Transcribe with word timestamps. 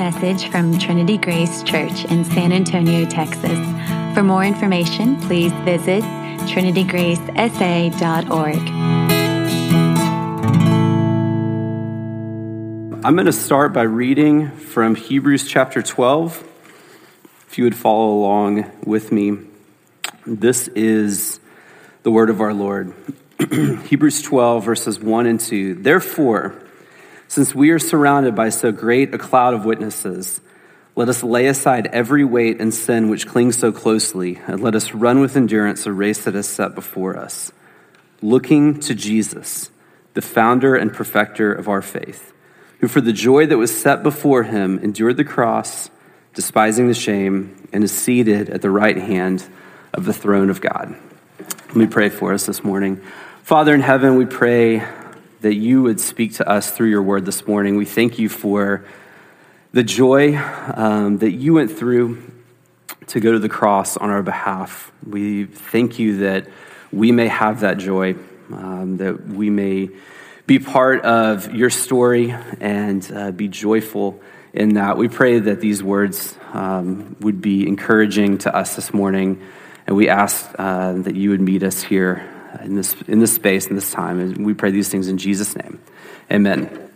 message 0.00 0.48
from 0.48 0.76
Trinity 0.78 1.18
Grace 1.18 1.62
Church 1.62 2.06
in 2.06 2.24
San 2.24 2.52
Antonio, 2.52 3.04
Texas. 3.04 3.58
For 4.14 4.22
more 4.22 4.42
information, 4.42 5.20
please 5.20 5.52
visit 5.66 6.02
trinitygracesa.org. 6.48 8.56
I'm 13.04 13.14
going 13.14 13.26
to 13.26 13.32
start 13.32 13.74
by 13.74 13.82
reading 13.82 14.50
from 14.52 14.94
Hebrews 14.94 15.46
chapter 15.46 15.82
12. 15.82 16.48
If 17.48 17.58
you 17.58 17.64
would 17.64 17.76
follow 17.76 18.08
along 18.08 18.72
with 18.82 19.12
me, 19.12 19.36
this 20.24 20.68
is 20.68 21.40
the 22.04 22.10
word 22.10 22.30
of 22.30 22.40
our 22.40 22.54
Lord. 22.54 22.94
Hebrews 23.84 24.22
12, 24.22 24.64
verses 24.64 24.98
1 24.98 25.26
and 25.26 25.38
2. 25.38 25.74
Therefore, 25.74 26.54
since 27.30 27.54
we 27.54 27.70
are 27.70 27.78
surrounded 27.78 28.34
by 28.34 28.48
so 28.48 28.72
great 28.72 29.14
a 29.14 29.18
cloud 29.18 29.54
of 29.54 29.64
witnesses, 29.64 30.40
let 30.96 31.08
us 31.08 31.22
lay 31.22 31.46
aside 31.46 31.86
every 31.92 32.24
weight 32.24 32.60
and 32.60 32.74
sin 32.74 33.08
which 33.08 33.28
clings 33.28 33.56
so 33.56 33.70
closely, 33.70 34.40
and 34.48 34.60
let 34.60 34.74
us 34.74 34.92
run 34.92 35.20
with 35.20 35.36
endurance 35.36 35.86
a 35.86 35.92
race 35.92 36.24
that 36.24 36.34
is 36.34 36.48
set 36.48 36.74
before 36.74 37.16
us, 37.16 37.52
looking 38.20 38.80
to 38.80 38.96
Jesus, 38.96 39.70
the 40.14 40.20
founder 40.20 40.74
and 40.74 40.92
perfecter 40.92 41.52
of 41.52 41.68
our 41.68 41.82
faith, 41.82 42.32
who 42.80 42.88
for 42.88 43.00
the 43.00 43.12
joy 43.12 43.46
that 43.46 43.58
was 43.58 43.80
set 43.80 44.02
before 44.02 44.42
him 44.42 44.80
endured 44.80 45.16
the 45.16 45.22
cross, 45.22 45.88
despising 46.34 46.88
the 46.88 46.94
shame, 46.94 47.68
and 47.72 47.84
is 47.84 47.92
seated 47.92 48.50
at 48.50 48.60
the 48.60 48.70
right 48.70 48.96
hand 48.96 49.48
of 49.94 50.04
the 50.04 50.12
throne 50.12 50.50
of 50.50 50.60
God. 50.60 50.96
Let 51.68 51.76
me 51.76 51.86
pray 51.86 52.08
for 52.08 52.32
us 52.32 52.46
this 52.46 52.64
morning. 52.64 53.00
Father 53.44 53.72
in 53.72 53.82
heaven, 53.82 54.16
we 54.16 54.26
pray 54.26 54.84
that 55.40 55.54
you 55.54 55.82
would 55.82 56.00
speak 56.00 56.34
to 56.34 56.48
us 56.48 56.70
through 56.70 56.88
your 56.88 57.02
word 57.02 57.24
this 57.24 57.46
morning. 57.46 57.76
We 57.76 57.86
thank 57.86 58.18
you 58.18 58.28
for 58.28 58.84
the 59.72 59.82
joy 59.82 60.36
um, 60.36 61.18
that 61.18 61.32
you 61.32 61.54
went 61.54 61.70
through 61.70 62.22
to 63.08 63.20
go 63.20 63.32
to 63.32 63.38
the 63.38 63.48
cross 63.48 63.96
on 63.96 64.10
our 64.10 64.22
behalf. 64.22 64.92
We 65.06 65.46
thank 65.46 65.98
you 65.98 66.18
that 66.18 66.46
we 66.92 67.10
may 67.10 67.28
have 67.28 67.60
that 67.60 67.78
joy, 67.78 68.16
um, 68.52 68.98
that 68.98 69.28
we 69.28 69.48
may 69.48 69.88
be 70.46 70.58
part 70.58 71.02
of 71.02 71.54
your 71.54 71.70
story 71.70 72.34
and 72.60 73.10
uh, 73.12 73.30
be 73.30 73.48
joyful 73.48 74.20
in 74.52 74.74
that. 74.74 74.98
We 74.98 75.08
pray 75.08 75.38
that 75.38 75.60
these 75.60 75.82
words 75.82 76.36
um, 76.52 77.16
would 77.20 77.40
be 77.40 77.66
encouraging 77.66 78.38
to 78.38 78.54
us 78.54 78.76
this 78.76 78.92
morning, 78.92 79.40
and 79.86 79.96
we 79.96 80.08
ask 80.08 80.50
uh, 80.58 80.92
that 80.94 81.14
you 81.14 81.30
would 81.30 81.40
meet 81.40 81.62
us 81.62 81.82
here 81.82 82.28
in 82.62 82.74
this, 82.74 82.94
in 83.02 83.18
this 83.20 83.34
space, 83.34 83.66
in 83.66 83.74
this 83.74 83.90
time. 83.90 84.20
And 84.20 84.44
we 84.44 84.54
pray 84.54 84.70
these 84.70 84.88
things 84.88 85.08
in 85.08 85.18
Jesus' 85.18 85.54
name. 85.56 85.80
Amen. 86.30 86.90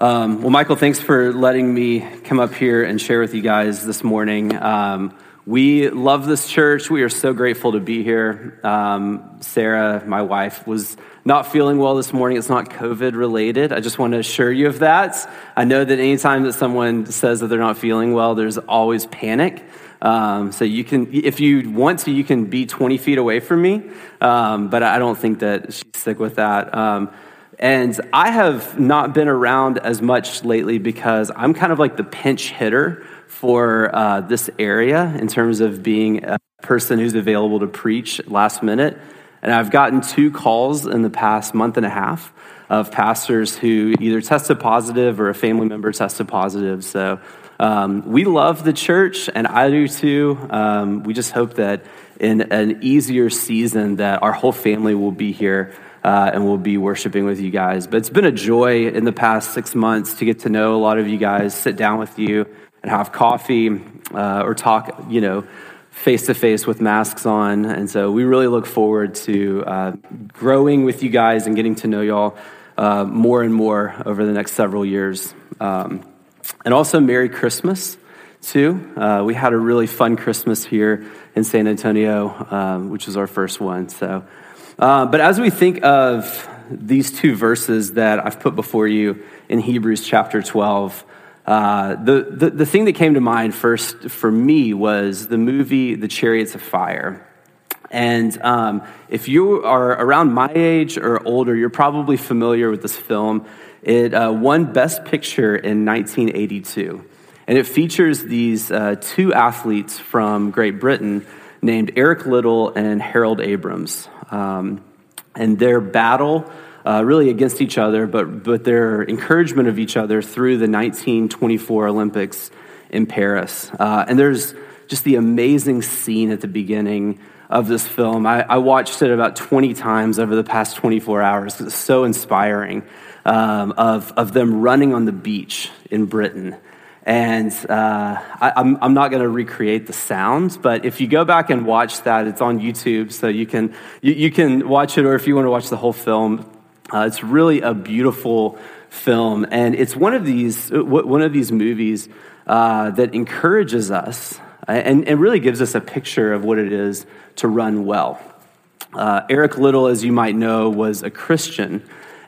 Um, 0.00 0.42
well, 0.42 0.50
Michael, 0.50 0.76
thanks 0.76 1.00
for 1.00 1.32
letting 1.32 1.72
me 1.72 2.00
come 2.24 2.40
up 2.40 2.52
here 2.52 2.82
and 2.82 3.00
share 3.00 3.20
with 3.20 3.32
you 3.32 3.42
guys 3.42 3.86
this 3.86 4.02
morning. 4.04 4.54
Um, 4.54 5.16
we 5.46 5.90
love 5.90 6.26
this 6.26 6.48
church. 6.48 6.90
We 6.90 7.02
are 7.02 7.08
so 7.08 7.32
grateful 7.32 7.72
to 7.72 7.80
be 7.80 8.02
here. 8.02 8.58
Um, 8.64 9.38
Sarah, 9.40 10.02
my 10.06 10.22
wife, 10.22 10.66
was 10.66 10.96
not 11.24 11.52
feeling 11.52 11.78
well 11.78 11.94
this 11.96 12.12
morning. 12.12 12.38
It's 12.38 12.48
not 12.48 12.70
COVID 12.70 13.14
related. 13.14 13.72
I 13.72 13.80
just 13.80 13.98
want 13.98 14.14
to 14.14 14.18
assure 14.18 14.50
you 14.50 14.68
of 14.68 14.80
that. 14.80 15.30
I 15.54 15.64
know 15.64 15.84
that 15.84 15.98
anytime 15.98 16.44
that 16.44 16.54
someone 16.54 17.06
says 17.06 17.40
that 17.40 17.48
they're 17.48 17.58
not 17.58 17.78
feeling 17.78 18.14
well, 18.14 18.34
there's 18.34 18.58
always 18.58 19.06
panic. 19.06 19.64
Um, 20.04 20.52
so 20.52 20.66
you 20.66 20.84
can, 20.84 21.12
if 21.12 21.40
you 21.40 21.70
want 21.70 22.00
to, 22.00 22.10
you 22.10 22.24
can 22.24 22.44
be 22.44 22.66
20 22.66 22.98
feet 22.98 23.16
away 23.16 23.40
from 23.40 23.62
me. 23.62 23.82
Um, 24.20 24.68
but 24.68 24.82
I 24.82 24.98
don't 24.98 25.18
think 25.18 25.38
that 25.38 25.72
she's 25.72 25.84
sick 25.94 26.18
with 26.18 26.36
that. 26.36 26.74
Um, 26.76 27.10
and 27.58 27.98
I 28.12 28.30
have 28.30 28.78
not 28.78 29.14
been 29.14 29.28
around 29.28 29.78
as 29.78 30.02
much 30.02 30.44
lately 30.44 30.78
because 30.78 31.30
I'm 31.34 31.54
kind 31.54 31.72
of 31.72 31.78
like 31.78 31.96
the 31.96 32.04
pinch 32.04 32.50
hitter 32.50 33.06
for 33.28 33.94
uh, 33.94 34.20
this 34.20 34.50
area 34.58 35.16
in 35.18 35.26
terms 35.26 35.60
of 35.60 35.82
being 35.82 36.24
a 36.24 36.38
person 36.62 36.98
who's 36.98 37.14
available 37.14 37.60
to 37.60 37.66
preach 37.66 38.24
last 38.26 38.62
minute. 38.62 38.98
And 39.42 39.52
I've 39.52 39.70
gotten 39.70 40.02
two 40.02 40.30
calls 40.30 40.86
in 40.86 41.00
the 41.02 41.10
past 41.10 41.54
month 41.54 41.78
and 41.78 41.86
a 41.86 41.90
half 41.90 42.32
of 42.68 42.90
pastors 42.90 43.56
who 43.56 43.94
either 44.00 44.20
tested 44.20 44.60
positive 44.60 45.20
or 45.20 45.28
a 45.28 45.34
family 45.34 45.66
member 45.66 45.92
tested 45.92 46.28
positive. 46.28 46.84
So 46.84 47.20
um, 47.58 48.10
we 48.10 48.24
love 48.24 48.64
the 48.64 48.72
church, 48.72 49.28
and 49.34 49.46
I 49.46 49.70
do 49.70 49.88
too. 49.88 50.38
Um, 50.50 51.02
we 51.02 51.14
just 51.14 51.32
hope 51.32 51.54
that 51.54 51.84
in 52.20 52.52
an 52.52 52.78
easier 52.82 53.30
season 53.30 53.96
that 53.96 54.22
our 54.22 54.32
whole 54.32 54.52
family 54.52 54.94
will 54.94 55.12
be 55.12 55.32
here 55.32 55.74
uh, 56.04 56.30
and 56.32 56.44
we'll 56.44 56.58
be 56.58 56.76
worshiping 56.76 57.24
with 57.24 57.40
you 57.40 57.50
guys. 57.50 57.86
But 57.86 57.96
it's 57.96 58.10
been 58.10 58.26
a 58.26 58.32
joy 58.32 58.88
in 58.88 59.04
the 59.04 59.12
past 59.12 59.52
six 59.52 59.74
months 59.74 60.14
to 60.18 60.24
get 60.24 60.40
to 60.40 60.50
know 60.50 60.76
a 60.76 60.80
lot 60.80 60.98
of 60.98 61.08
you 61.08 61.16
guys, 61.16 61.54
sit 61.54 61.76
down 61.76 61.98
with 61.98 62.18
you 62.18 62.46
and 62.82 62.90
have 62.90 63.10
coffee 63.10 63.80
uh, 64.12 64.42
or 64.44 64.54
talk, 64.54 65.06
you 65.08 65.22
know, 65.22 65.46
face 65.90 66.26
to 66.26 66.34
face 66.34 66.66
with 66.66 66.80
masks 66.80 67.24
on. 67.24 67.64
And 67.64 67.88
so 67.88 68.12
we 68.12 68.24
really 68.24 68.48
look 68.48 68.66
forward 68.66 69.14
to 69.16 69.64
uh, 69.64 69.92
growing 70.32 70.84
with 70.84 71.02
you 71.02 71.08
guys 71.08 71.46
and 71.46 71.56
getting 71.56 71.76
to 71.76 71.88
know 71.88 72.02
y'all 72.02 72.36
uh, 72.76 73.04
more 73.04 73.42
and 73.42 73.54
more 73.54 73.94
over 74.04 74.26
the 74.26 74.32
next 74.32 74.52
several 74.52 74.84
years. 74.84 75.32
Um, 75.58 76.04
and 76.64 76.74
also, 76.74 77.00
Merry 77.00 77.28
Christmas, 77.28 77.96
too. 78.42 78.92
Uh, 78.96 79.22
we 79.24 79.34
had 79.34 79.52
a 79.52 79.56
really 79.56 79.86
fun 79.86 80.16
Christmas 80.16 80.64
here 80.64 81.10
in 81.34 81.44
San 81.44 81.66
Antonio, 81.66 82.46
um, 82.50 82.90
which 82.90 83.06
was 83.06 83.16
our 83.16 83.26
first 83.26 83.60
one. 83.60 83.88
So, 83.88 84.24
uh, 84.78 85.06
but 85.06 85.20
as 85.20 85.40
we 85.40 85.50
think 85.50 85.84
of 85.84 86.48
these 86.70 87.10
two 87.10 87.34
verses 87.36 87.94
that 87.94 88.24
I've 88.24 88.40
put 88.40 88.54
before 88.54 88.86
you 88.86 89.24
in 89.48 89.58
Hebrews 89.60 90.06
chapter 90.06 90.42
12, 90.42 91.04
uh, 91.46 91.96
the, 91.96 92.26
the, 92.30 92.50
the 92.50 92.66
thing 92.66 92.86
that 92.86 92.94
came 92.94 93.14
to 93.14 93.20
mind 93.20 93.54
first 93.54 94.10
for 94.10 94.30
me 94.30 94.72
was 94.72 95.28
the 95.28 95.38
movie 95.38 95.94
The 95.94 96.08
Chariots 96.08 96.54
of 96.54 96.62
Fire. 96.62 97.26
And 97.90 98.36
um, 98.42 98.82
if 99.08 99.28
you 99.28 99.62
are 99.62 99.92
around 99.92 100.32
my 100.32 100.50
age 100.52 100.96
or 100.96 101.24
older, 101.26 101.54
you're 101.54 101.70
probably 101.70 102.16
familiar 102.16 102.70
with 102.70 102.82
this 102.82 102.96
film. 102.96 103.46
It 103.84 104.14
uh, 104.14 104.32
won 104.32 104.72
Best 104.72 105.04
Picture 105.04 105.54
in 105.54 105.84
1982. 105.84 107.04
And 107.46 107.58
it 107.58 107.66
features 107.66 108.24
these 108.24 108.72
uh, 108.72 108.96
two 108.98 109.34
athletes 109.34 109.98
from 109.98 110.50
Great 110.50 110.80
Britain 110.80 111.26
named 111.60 111.92
Eric 111.94 112.24
Liddell 112.24 112.70
and 112.70 113.02
Harold 113.02 113.42
Abrahams. 113.42 114.08
Um, 114.30 114.82
and 115.34 115.58
their 115.58 115.82
battle 115.82 116.50
uh, 116.86 117.04
really 117.04 117.28
against 117.28 117.60
each 117.60 117.76
other, 117.76 118.06
but, 118.06 118.42
but 118.42 118.64
their 118.64 119.02
encouragement 119.02 119.68
of 119.68 119.78
each 119.78 119.98
other 119.98 120.22
through 120.22 120.56
the 120.56 120.70
1924 120.70 121.88
Olympics 121.88 122.50
in 122.88 123.04
Paris. 123.04 123.70
Uh, 123.78 124.06
and 124.08 124.18
there's 124.18 124.54
just 124.88 125.04
the 125.04 125.16
amazing 125.16 125.82
scene 125.82 126.30
at 126.30 126.40
the 126.40 126.48
beginning 126.48 127.20
of 127.50 127.68
this 127.68 127.86
film. 127.86 128.26
I, 128.26 128.42
I, 128.42 128.58
watched 128.58 129.02
it 129.02 129.10
about 129.10 129.36
20 129.36 129.74
times 129.74 130.18
over 130.18 130.34
the 130.34 130.44
past 130.44 130.76
24 130.76 131.22
hours. 131.22 131.60
It's 131.60 131.74
so 131.74 132.04
inspiring 132.04 132.82
um, 133.24 133.72
of, 133.72 134.12
of 134.16 134.32
them 134.32 134.60
running 134.60 134.94
on 134.94 135.04
the 135.04 135.12
beach 135.12 135.70
in 135.90 136.06
Britain. 136.06 136.56
And 137.04 137.52
uh, 137.68 138.16
I, 138.40 138.48
am 138.56 138.76
I'm, 138.76 138.78
I'm 138.82 138.94
not 138.94 139.10
going 139.10 139.22
to 139.22 139.28
recreate 139.28 139.86
the 139.86 139.92
sounds, 139.92 140.56
but 140.56 140.86
if 140.86 141.00
you 141.00 141.06
go 141.06 141.24
back 141.24 141.50
and 141.50 141.66
watch 141.66 142.02
that, 142.02 142.26
it's 142.26 142.40
on 142.40 142.60
YouTube, 142.60 143.12
so 143.12 143.28
you 143.28 143.46
can, 143.46 143.74
you, 144.00 144.14
you 144.14 144.30
can 144.30 144.66
watch 144.68 144.96
it, 144.96 145.04
or 145.04 145.14
if 145.14 145.26
you 145.26 145.34
want 145.34 145.44
to 145.44 145.50
watch 145.50 145.68
the 145.68 145.76
whole 145.76 145.92
film, 145.92 146.50
uh, 146.92 147.00
it's 147.06 147.22
really 147.22 147.60
a 147.60 147.74
beautiful 147.74 148.58
film. 148.88 149.46
And 149.50 149.74
it's 149.74 149.94
one 149.94 150.14
of 150.14 150.24
these, 150.24 150.70
one 150.70 151.20
of 151.20 151.32
these 151.32 151.52
movies 151.52 152.08
uh, 152.46 152.90
that 152.92 153.14
encourages 153.14 153.90
us 153.90 154.40
and, 154.66 154.86
and 154.86 155.08
it 155.08 155.14
really 155.16 155.40
gives 155.40 155.60
us 155.60 155.74
a 155.74 155.80
picture 155.80 156.32
of 156.32 156.44
what 156.44 156.58
it 156.58 156.72
is 156.72 157.06
to 157.36 157.48
run 157.48 157.84
well. 157.86 158.20
Uh, 158.92 159.22
Eric 159.28 159.58
Liddell, 159.58 159.86
as 159.88 160.04
you 160.04 160.12
might 160.12 160.34
know, 160.36 160.70
was 160.70 161.02
a 161.02 161.10
Christian. 161.10 161.82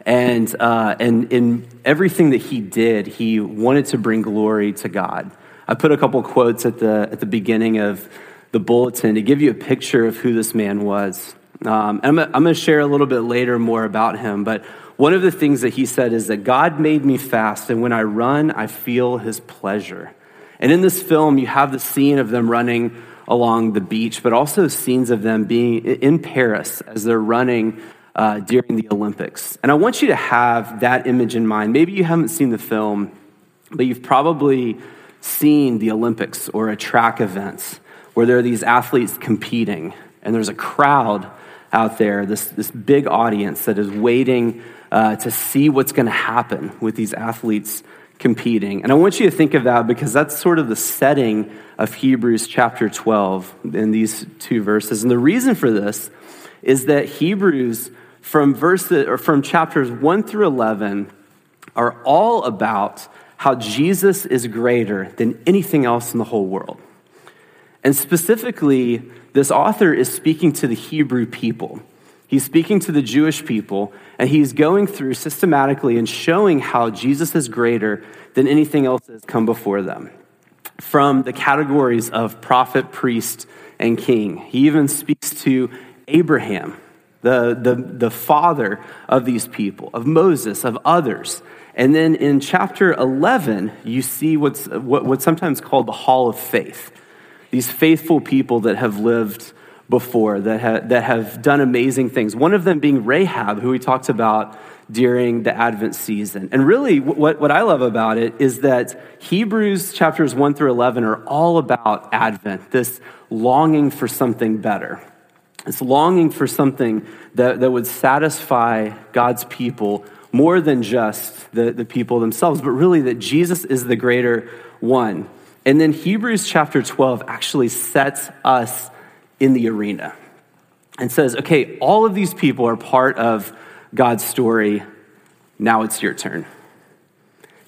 And, 0.05 0.55
uh, 0.61 0.97
and 1.01 1.33
in 1.33 1.67
everything 1.85 2.31
that 2.31 2.43
he 2.43 2.61
did, 2.61 3.07
he 3.07 3.41
wanted 3.41 3.87
to 3.87 3.99
bring 3.99 4.23
glory 4.23 4.73
to 4.75 4.89
God. 4.89 5.31
I 5.69 5.75
put 5.75 5.91
a 5.93 5.97
couple 5.97 6.23
quotes 6.23 6.65
at 6.65 6.79
the, 6.79 7.09
at 7.11 7.21
the 7.21 7.27
beginning 7.27 7.79
of 7.79 8.09
the 8.53 8.61
bulletin 8.61 9.17
to 9.17 9.23
give 9.23 9.41
you 9.41 9.51
a 9.51 9.55
picture 9.55 10.07
of 10.07 10.17
who 10.17 10.33
this 10.33 10.55
man 10.55 10.85
was. 10.85 11.35
Um, 11.65 12.01
I'm, 12.03 12.19
I'm 12.19 12.31
going 12.31 12.45
to 12.47 12.55
share 12.55 12.81
a 12.81 12.87
little 12.87 13.07
bit 13.07 13.21
later 13.21 13.59
more 13.59 13.85
about 13.85 14.19
him, 14.19 14.45
but 14.45 14.65
one 14.97 15.13
of 15.13 15.23
the 15.23 15.31
things 15.31 15.61
that 15.61 15.75
he 15.75 15.87
said 15.87 16.13
is 16.13 16.29
that 16.29 16.39
God 16.39 16.81
made 16.81 17.05
me 17.05 17.19
fast, 17.19 17.69
and 17.69 17.83
when 17.83 17.93
I 17.93 18.03
run, 18.03 18.51
I 18.51 18.67
feel 18.67 19.19
his 19.19 19.41
pleasure. 19.41 20.15
And 20.59 20.73
in 20.73 20.81
this 20.81 21.03
film, 21.03 21.39
you 21.39 21.47
have 21.47 21.73
the 21.73 21.79
scene 21.79 22.19
of 22.19 22.31
them 22.31 22.51
running 22.51 23.03
along 23.29 23.73
the 23.73 23.81
beach, 23.81 24.23
but 24.23 24.33
also 24.33 24.69
scenes 24.69 25.11
of 25.11 25.23
them 25.23 25.45
being 25.45 25.85
in 25.85 26.19
Paris 26.19 26.81
as 26.83 27.05
they're 27.05 27.19
running 27.19 27.81
uh, 28.15 28.41
during 28.41 28.77
the 28.77 28.89
Olympics. 28.91 29.59
And 29.63 29.71
I 29.71 29.75
want 29.75 30.01
you 30.01 30.09
to 30.09 30.17
have 30.17 30.81
that 30.81 31.07
image 31.07 31.35
in 31.35 31.47
mind. 31.47 31.73
Maybe 31.73 31.93
you 31.93 32.05
haven't 32.05 32.29
seen 32.29 32.51
the 32.51 32.59
film, 32.59 33.13
but 33.71 33.87
you've 33.87 34.03
probably 34.03 34.79
seen 35.21 35.79
the 35.79 35.91
Olympics 35.91 36.49
or 36.51 36.71
a 36.71 36.77
track 36.77 37.21
events 37.21 37.81
where 38.15 38.25
there 38.25 38.39
are 38.39 38.43
these 38.43 38.63
athletes 38.63 39.19
competing, 39.19 39.93
and 40.23 40.35
there's 40.35 40.49
a 40.49 40.55
crowd 40.55 41.31
out 41.73 41.99
there, 41.99 42.25
this, 42.25 42.47
this 42.47 42.71
big 42.71 43.07
audience 43.07 43.67
that 43.67 43.79
is 43.79 43.91
waiting 43.91 44.63
uh, 44.91 45.17
to 45.17 45.31
see 45.31 45.69
what's 45.69 45.93
going 45.93 46.07
to 46.07 46.13
happen 46.13 46.73
with 46.81 46.97
these 46.97 47.13
athletes 47.13 47.83
competing. 48.19 48.83
And 48.83 48.91
I 48.91 48.95
want 48.95 49.21
you 49.21 49.29
to 49.29 49.37
think 49.37 49.55
of 49.55 49.65
that 49.65 49.87
because 49.87 50.13
that's 50.13 50.39
sort 50.39 50.59
of 50.59 50.69
the 50.69 50.77
setting 50.77 51.51
of 51.79 51.95
Hebrews 51.95 52.47
chapter 52.47 52.89
12 52.89 53.75
in 53.75 53.91
these 53.91 54.27
two 54.39 54.63
verses. 54.63 55.03
And 55.03 55.11
the 55.11 55.19
reason 55.19 55.55
for 55.55 55.71
this 55.71 56.11
is 56.63 56.87
that 56.87 57.07
Hebrews 57.07 57.91
from 58.21 58.55
verse 58.55 58.91
or 58.91 59.19
from 59.19 59.43
chapters 59.43 59.91
1 59.91 60.23
through 60.25 60.47
11 60.47 61.11
are 61.77 62.03
all 62.05 62.45
about 62.45 63.07
how 63.37 63.55
Jesus 63.55 64.25
is 64.25 64.47
greater 64.47 65.13
than 65.17 65.41
anything 65.47 65.85
else 65.85 66.13
in 66.13 66.19
the 66.19 66.25
whole 66.25 66.47
world. 66.47 66.81
And 67.85 67.95
specifically, 67.95 69.03
this 69.35 69.51
author 69.51 69.93
is 69.93 70.13
speaking 70.13 70.53
to 70.55 70.67
the 70.67 70.75
Hebrew 70.75 71.27
people. 71.27 71.83
He's 72.27 72.45
speaking 72.45 72.81
to 72.81 72.93
the 72.93 73.03
Jewish 73.03 73.45
people, 73.45 73.93
and 74.19 74.29
he's 74.29 74.53
going 74.53 74.87
through 74.89 75.15
systematically 75.15 75.97
and 75.97 76.09
showing 76.09 76.59
how 76.59 76.91
Jesus 76.91 77.35
is 77.35 77.49
greater 77.49 78.05
than 78.35 78.49
anything 78.49 78.85
else 78.85 79.03
that's 79.07 79.25
come 79.25 79.47
before 79.47 79.83
them. 79.83 80.11
From 80.81 81.23
the 81.23 81.33
categories 81.33 82.11
of 82.11 82.41
prophet, 82.41 82.91
priest, 82.91 83.47
and 83.79 83.97
king, 83.97 84.39
he 84.39 84.67
even 84.67 84.89
speaks 84.89 85.31
to 85.43 85.71
Abraham, 86.09 86.77
the, 87.23 87.55
the, 87.55 87.75
the 87.75 88.11
father 88.11 88.83
of 89.09 89.25
these 89.25 89.47
people, 89.47 89.91
of 89.95 90.07
Moses, 90.07 90.65
of 90.65 90.77
others. 90.85 91.43
And 91.75 91.95
then 91.95 92.15
in 92.15 92.41
chapter 92.41 92.93
11, 92.95 93.71
you 93.85 94.03
see 94.03 94.37
what's, 94.37 94.67
what, 94.67 95.05
what's 95.05 95.25
sometimes 95.25 95.61
called 95.61 95.87
the 95.87 95.93
hall 95.93 96.29
of 96.29 96.39
faith. 96.39 96.91
These 97.51 97.71
faithful 97.71 98.21
people 98.21 98.61
that 98.61 98.77
have 98.77 98.99
lived 98.99 99.53
before, 99.89 100.41
that, 100.41 100.61
ha- 100.61 100.81
that 100.89 101.05
have 101.05 101.43
done 101.43 101.61
amazing 101.61 102.11
things. 102.11 102.35
One 102.35 102.55
of 102.55 102.65
them 102.65 102.81
being 102.81 103.05
Rahab, 103.05 103.61
who 103.61 103.71
we 103.71 103.79
talked 103.79 104.09
about 104.09 104.59
during 104.91 105.43
the 105.43 105.57
Advent 105.57 105.95
season. 105.95 106.49
And 106.53 106.67
really, 106.67 107.01
what, 107.01 107.41
what 107.41 107.51
I 107.51 107.63
love 107.63 107.83
about 107.83 108.19
it 108.19 108.35
is 108.41 108.61
that 108.61 109.01
Hebrews 109.21 109.93
chapters 109.93 110.35
1 110.35 110.55
through 110.55 110.71
11 110.71 111.05
are 111.05 111.25
all 111.25 111.59
about 111.59 112.09
Advent, 112.13 112.71
this 112.71 113.01
longing 113.31 113.91
for 113.91 114.07
something 114.07 114.59
better. 114.59 115.03
This 115.65 115.83
longing 115.83 116.31
for 116.31 116.47
something 116.47 117.07
that, 117.35 117.61
that 117.61 117.71
would 117.71 117.87
satisfy 117.87 118.91
God's 119.13 119.45
people 119.45 120.05
more 120.31 120.61
than 120.61 120.83
just 120.83 121.51
the, 121.53 121.73
the 121.73 121.85
people 121.85 122.21
themselves, 122.21 122.61
but 122.61 122.71
really 122.71 123.03
that 123.03 123.19
Jesus 123.19 123.65
is 123.65 123.85
the 123.85 123.97
greater 123.97 124.49
one. 124.81 125.29
And 125.65 125.81
then 125.81 125.93
Hebrews 125.93 126.47
chapter 126.47 126.83
12 126.83 127.25
actually 127.27 127.69
sets 127.69 128.29
us 128.45 128.89
in 129.39 129.53
the 129.53 129.69
arena 129.69 130.15
and 130.99 131.13
says, 131.13 131.37
okay, 131.37 131.79
all 131.79 132.07
of 132.07 132.15
these 132.15 132.33
people 132.33 132.67
are 132.67 132.77
part 132.77 133.19
of 133.19 133.55
God's 133.95 134.25
story. 134.25 134.83
Now 135.59 135.83
it's 135.83 136.03
your 136.03 136.15
turn. 136.15 136.47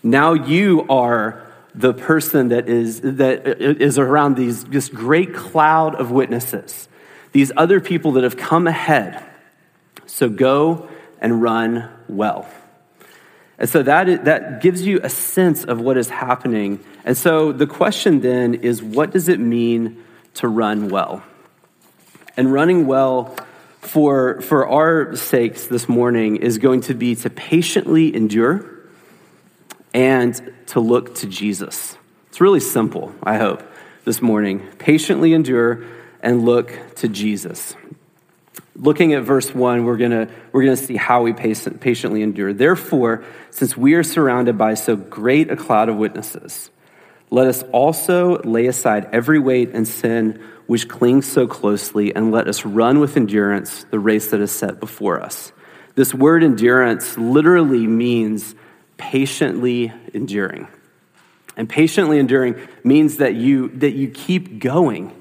Now 0.02 0.32
you 0.32 0.86
are 0.88 1.52
the 1.74 1.92
person 1.92 2.48
that 2.48 2.68
is, 2.68 3.00
that 3.02 3.46
is 3.46 3.98
around 3.98 4.36
these, 4.36 4.64
this 4.64 4.88
great 4.88 5.34
cloud 5.34 5.94
of 5.94 6.10
witnesses, 6.10 6.88
these 7.32 7.52
other 7.56 7.80
people 7.80 8.12
that 8.12 8.24
have 8.24 8.36
come 8.36 8.66
ahead. 8.66 9.22
So 10.06 10.28
go 10.28 10.88
and 11.20 11.42
run 11.42 11.90
well. 12.08 12.48
And 13.58 13.68
so 13.68 13.82
that, 13.82 14.24
that 14.24 14.62
gives 14.62 14.82
you 14.82 15.00
a 15.02 15.10
sense 15.10 15.64
of 15.64 15.80
what 15.80 15.96
is 15.96 16.08
happening. 16.08 16.82
And 17.04 17.16
so 17.16 17.52
the 17.52 17.66
question 17.66 18.20
then 18.20 18.54
is 18.54 18.82
what 18.82 19.10
does 19.10 19.28
it 19.28 19.40
mean 19.40 20.02
to 20.34 20.48
run 20.48 20.88
well? 20.88 21.22
And 22.38 22.52
running 22.52 22.86
well 22.86 23.36
for, 23.80 24.40
for 24.42 24.68
our 24.68 25.16
sakes 25.16 25.66
this 25.66 25.88
morning 25.88 26.36
is 26.36 26.58
going 26.58 26.82
to 26.82 26.94
be 26.94 27.16
to 27.16 27.30
patiently 27.30 28.14
endure 28.14 28.64
and 29.92 30.54
to 30.66 30.78
look 30.78 31.16
to 31.16 31.26
Jesus. 31.26 31.98
It's 32.28 32.40
really 32.40 32.60
simple, 32.60 33.12
I 33.24 33.38
hope, 33.38 33.64
this 34.04 34.22
morning. 34.22 34.60
Patiently 34.78 35.32
endure 35.32 35.84
and 36.22 36.44
look 36.44 36.72
to 36.98 37.08
Jesus. 37.08 37.74
Looking 38.76 39.14
at 39.14 39.24
verse 39.24 39.52
1, 39.52 39.84
we're 39.84 39.96
going 39.96 40.12
to 40.12 40.28
we're 40.52 40.62
to 40.66 40.76
see 40.76 40.94
how 40.94 41.22
we 41.22 41.32
patiently 41.32 42.22
endure. 42.22 42.52
Therefore, 42.52 43.24
since 43.50 43.76
we 43.76 43.94
are 43.94 44.04
surrounded 44.04 44.56
by 44.56 44.74
so 44.74 44.94
great 44.94 45.50
a 45.50 45.56
cloud 45.56 45.88
of 45.88 45.96
witnesses, 45.96 46.70
let 47.30 47.46
us 47.46 47.62
also 47.72 48.40
lay 48.42 48.66
aside 48.66 49.08
every 49.12 49.38
weight 49.38 49.70
and 49.74 49.86
sin 49.86 50.42
which 50.66 50.88
clings 50.88 51.26
so 51.26 51.46
closely, 51.46 52.14
and 52.14 52.30
let 52.30 52.46
us 52.46 52.66
run 52.66 53.00
with 53.00 53.16
endurance 53.16 53.84
the 53.84 53.98
race 53.98 54.30
that 54.30 54.40
is 54.40 54.52
set 54.52 54.78
before 54.78 55.18
us. 55.18 55.50
This 55.94 56.12
word 56.12 56.44
endurance 56.44 57.16
literally 57.16 57.86
means 57.86 58.54
patiently 58.98 59.92
enduring. 60.12 60.68
And 61.56 61.68
patiently 61.68 62.18
enduring 62.18 62.56
means 62.84 63.16
that 63.16 63.34
you, 63.34 63.68
that 63.78 63.92
you 63.92 64.08
keep 64.10 64.58
going, 64.58 65.14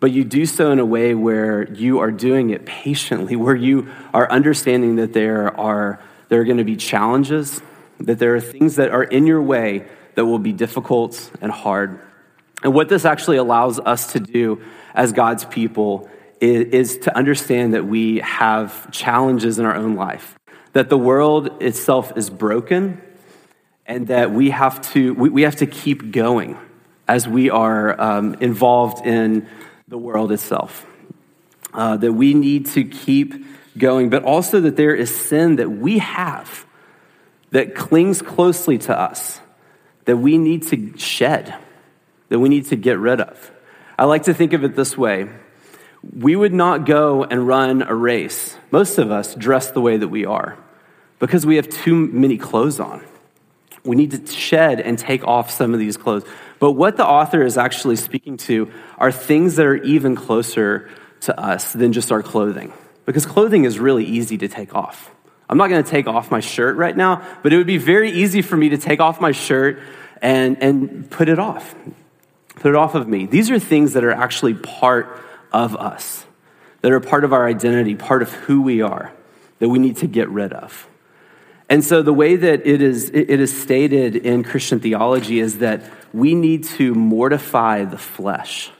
but 0.00 0.10
you 0.10 0.24
do 0.24 0.46
so 0.46 0.72
in 0.72 0.80
a 0.80 0.84
way 0.84 1.14
where 1.14 1.72
you 1.72 2.00
are 2.00 2.10
doing 2.10 2.50
it 2.50 2.66
patiently, 2.66 3.36
where 3.36 3.54
you 3.54 3.88
are 4.12 4.28
understanding 4.30 4.96
that 4.96 5.12
there 5.12 5.56
are, 5.58 6.00
there 6.28 6.40
are 6.40 6.44
going 6.44 6.58
to 6.58 6.64
be 6.64 6.76
challenges, 6.76 7.62
that 8.00 8.18
there 8.18 8.34
are 8.34 8.40
things 8.40 8.76
that 8.76 8.90
are 8.90 9.04
in 9.04 9.26
your 9.26 9.40
way 9.40 9.86
that 10.18 10.26
will 10.26 10.40
be 10.40 10.52
difficult 10.52 11.30
and 11.40 11.52
hard. 11.52 12.00
And 12.64 12.74
what 12.74 12.88
this 12.88 13.04
actually 13.04 13.36
allows 13.36 13.78
us 13.78 14.14
to 14.14 14.18
do 14.18 14.60
as 14.92 15.12
God's 15.12 15.44
people 15.44 16.10
is, 16.40 16.64
is 16.72 16.98
to 17.04 17.16
understand 17.16 17.74
that 17.74 17.86
we 17.86 18.18
have 18.18 18.90
challenges 18.90 19.60
in 19.60 19.64
our 19.64 19.76
own 19.76 19.94
life, 19.94 20.36
that 20.72 20.88
the 20.88 20.98
world 20.98 21.62
itself 21.62 22.12
is 22.16 22.30
broken, 22.30 23.00
and 23.86 24.08
that 24.08 24.32
we 24.32 24.50
have 24.50 24.80
to, 24.92 25.14
we, 25.14 25.28
we 25.28 25.42
have 25.42 25.54
to 25.54 25.66
keep 25.66 26.10
going 26.10 26.58
as 27.06 27.28
we 27.28 27.48
are 27.48 28.00
um, 28.00 28.34
involved 28.40 29.06
in 29.06 29.46
the 29.86 29.98
world 29.98 30.32
itself. 30.32 30.84
Uh, 31.72 31.96
that 31.96 32.12
we 32.12 32.34
need 32.34 32.66
to 32.66 32.82
keep 32.82 33.34
going, 33.78 34.10
but 34.10 34.24
also 34.24 34.58
that 34.62 34.74
there 34.74 34.96
is 34.96 35.14
sin 35.14 35.54
that 35.56 35.70
we 35.70 35.98
have 35.98 36.66
that 37.52 37.76
clings 37.76 38.20
closely 38.20 38.78
to 38.78 38.98
us 38.98 39.40
that 40.08 40.16
we 40.16 40.38
need 40.38 40.62
to 40.62 40.96
shed, 40.96 41.54
that 42.30 42.38
we 42.38 42.48
need 42.48 42.64
to 42.64 42.76
get 42.76 42.98
rid 42.98 43.20
of. 43.20 43.50
I 43.98 44.06
like 44.06 44.22
to 44.22 44.32
think 44.32 44.54
of 44.54 44.64
it 44.64 44.74
this 44.74 44.96
way 44.96 45.28
we 46.16 46.34
would 46.34 46.54
not 46.54 46.86
go 46.86 47.24
and 47.24 47.46
run 47.46 47.82
a 47.82 47.94
race, 47.94 48.56
most 48.70 48.96
of 48.96 49.10
us 49.10 49.34
dressed 49.34 49.74
the 49.74 49.82
way 49.82 49.98
that 49.98 50.08
we 50.08 50.24
are, 50.24 50.56
because 51.18 51.44
we 51.44 51.56
have 51.56 51.68
too 51.68 51.94
many 51.94 52.38
clothes 52.38 52.80
on. 52.80 53.04
We 53.84 53.96
need 53.96 54.12
to 54.12 54.26
shed 54.32 54.80
and 54.80 54.98
take 54.98 55.26
off 55.26 55.50
some 55.50 55.74
of 55.74 55.78
these 55.78 55.98
clothes. 55.98 56.24
But 56.58 56.72
what 56.72 56.96
the 56.96 57.06
author 57.06 57.42
is 57.42 57.58
actually 57.58 57.96
speaking 57.96 58.38
to 58.38 58.72
are 58.96 59.12
things 59.12 59.56
that 59.56 59.66
are 59.66 59.76
even 59.76 60.16
closer 60.16 60.88
to 61.22 61.38
us 61.38 61.74
than 61.74 61.92
just 61.92 62.10
our 62.10 62.22
clothing. 62.22 62.72
Because 63.04 63.26
clothing 63.26 63.64
is 63.64 63.78
really 63.78 64.06
easy 64.06 64.38
to 64.38 64.48
take 64.48 64.74
off. 64.74 65.10
I'm 65.48 65.56
not 65.56 65.68
going 65.68 65.82
to 65.82 65.90
take 65.90 66.06
off 66.06 66.30
my 66.30 66.40
shirt 66.40 66.76
right 66.76 66.96
now, 66.96 67.26
but 67.42 67.52
it 67.52 67.56
would 67.56 67.66
be 67.66 67.78
very 67.78 68.10
easy 68.10 68.42
for 68.42 68.56
me 68.56 68.70
to 68.70 68.78
take 68.78 69.00
off 69.00 69.20
my 69.20 69.32
shirt 69.32 69.80
and, 70.20 70.62
and 70.62 71.10
put 71.10 71.28
it 71.28 71.38
off. 71.38 71.74
Put 72.56 72.70
it 72.70 72.74
off 72.74 72.94
of 72.94 73.08
me. 73.08 73.26
These 73.26 73.50
are 73.50 73.58
things 73.58 73.94
that 73.94 74.04
are 74.04 74.12
actually 74.12 74.54
part 74.54 75.20
of 75.52 75.76
us, 75.76 76.26
that 76.82 76.92
are 76.92 77.00
part 77.00 77.24
of 77.24 77.32
our 77.32 77.46
identity, 77.46 77.94
part 77.94 78.20
of 78.22 78.32
who 78.32 78.62
we 78.62 78.82
are, 78.82 79.12
that 79.60 79.68
we 79.68 79.78
need 79.78 79.96
to 79.98 80.06
get 80.06 80.28
rid 80.28 80.52
of. 80.52 80.88
And 81.70 81.84
so 81.84 82.02
the 82.02 82.14
way 82.14 82.36
that 82.36 82.66
it 82.66 82.82
is, 82.82 83.10
it 83.10 83.28
is 83.28 83.56
stated 83.56 84.16
in 84.16 84.42
Christian 84.42 84.80
theology 84.80 85.38
is 85.38 85.58
that 85.58 85.82
we 86.12 86.34
need 86.34 86.64
to 86.64 86.94
mortify 86.94 87.84
the 87.84 87.98
flesh. 87.98 88.70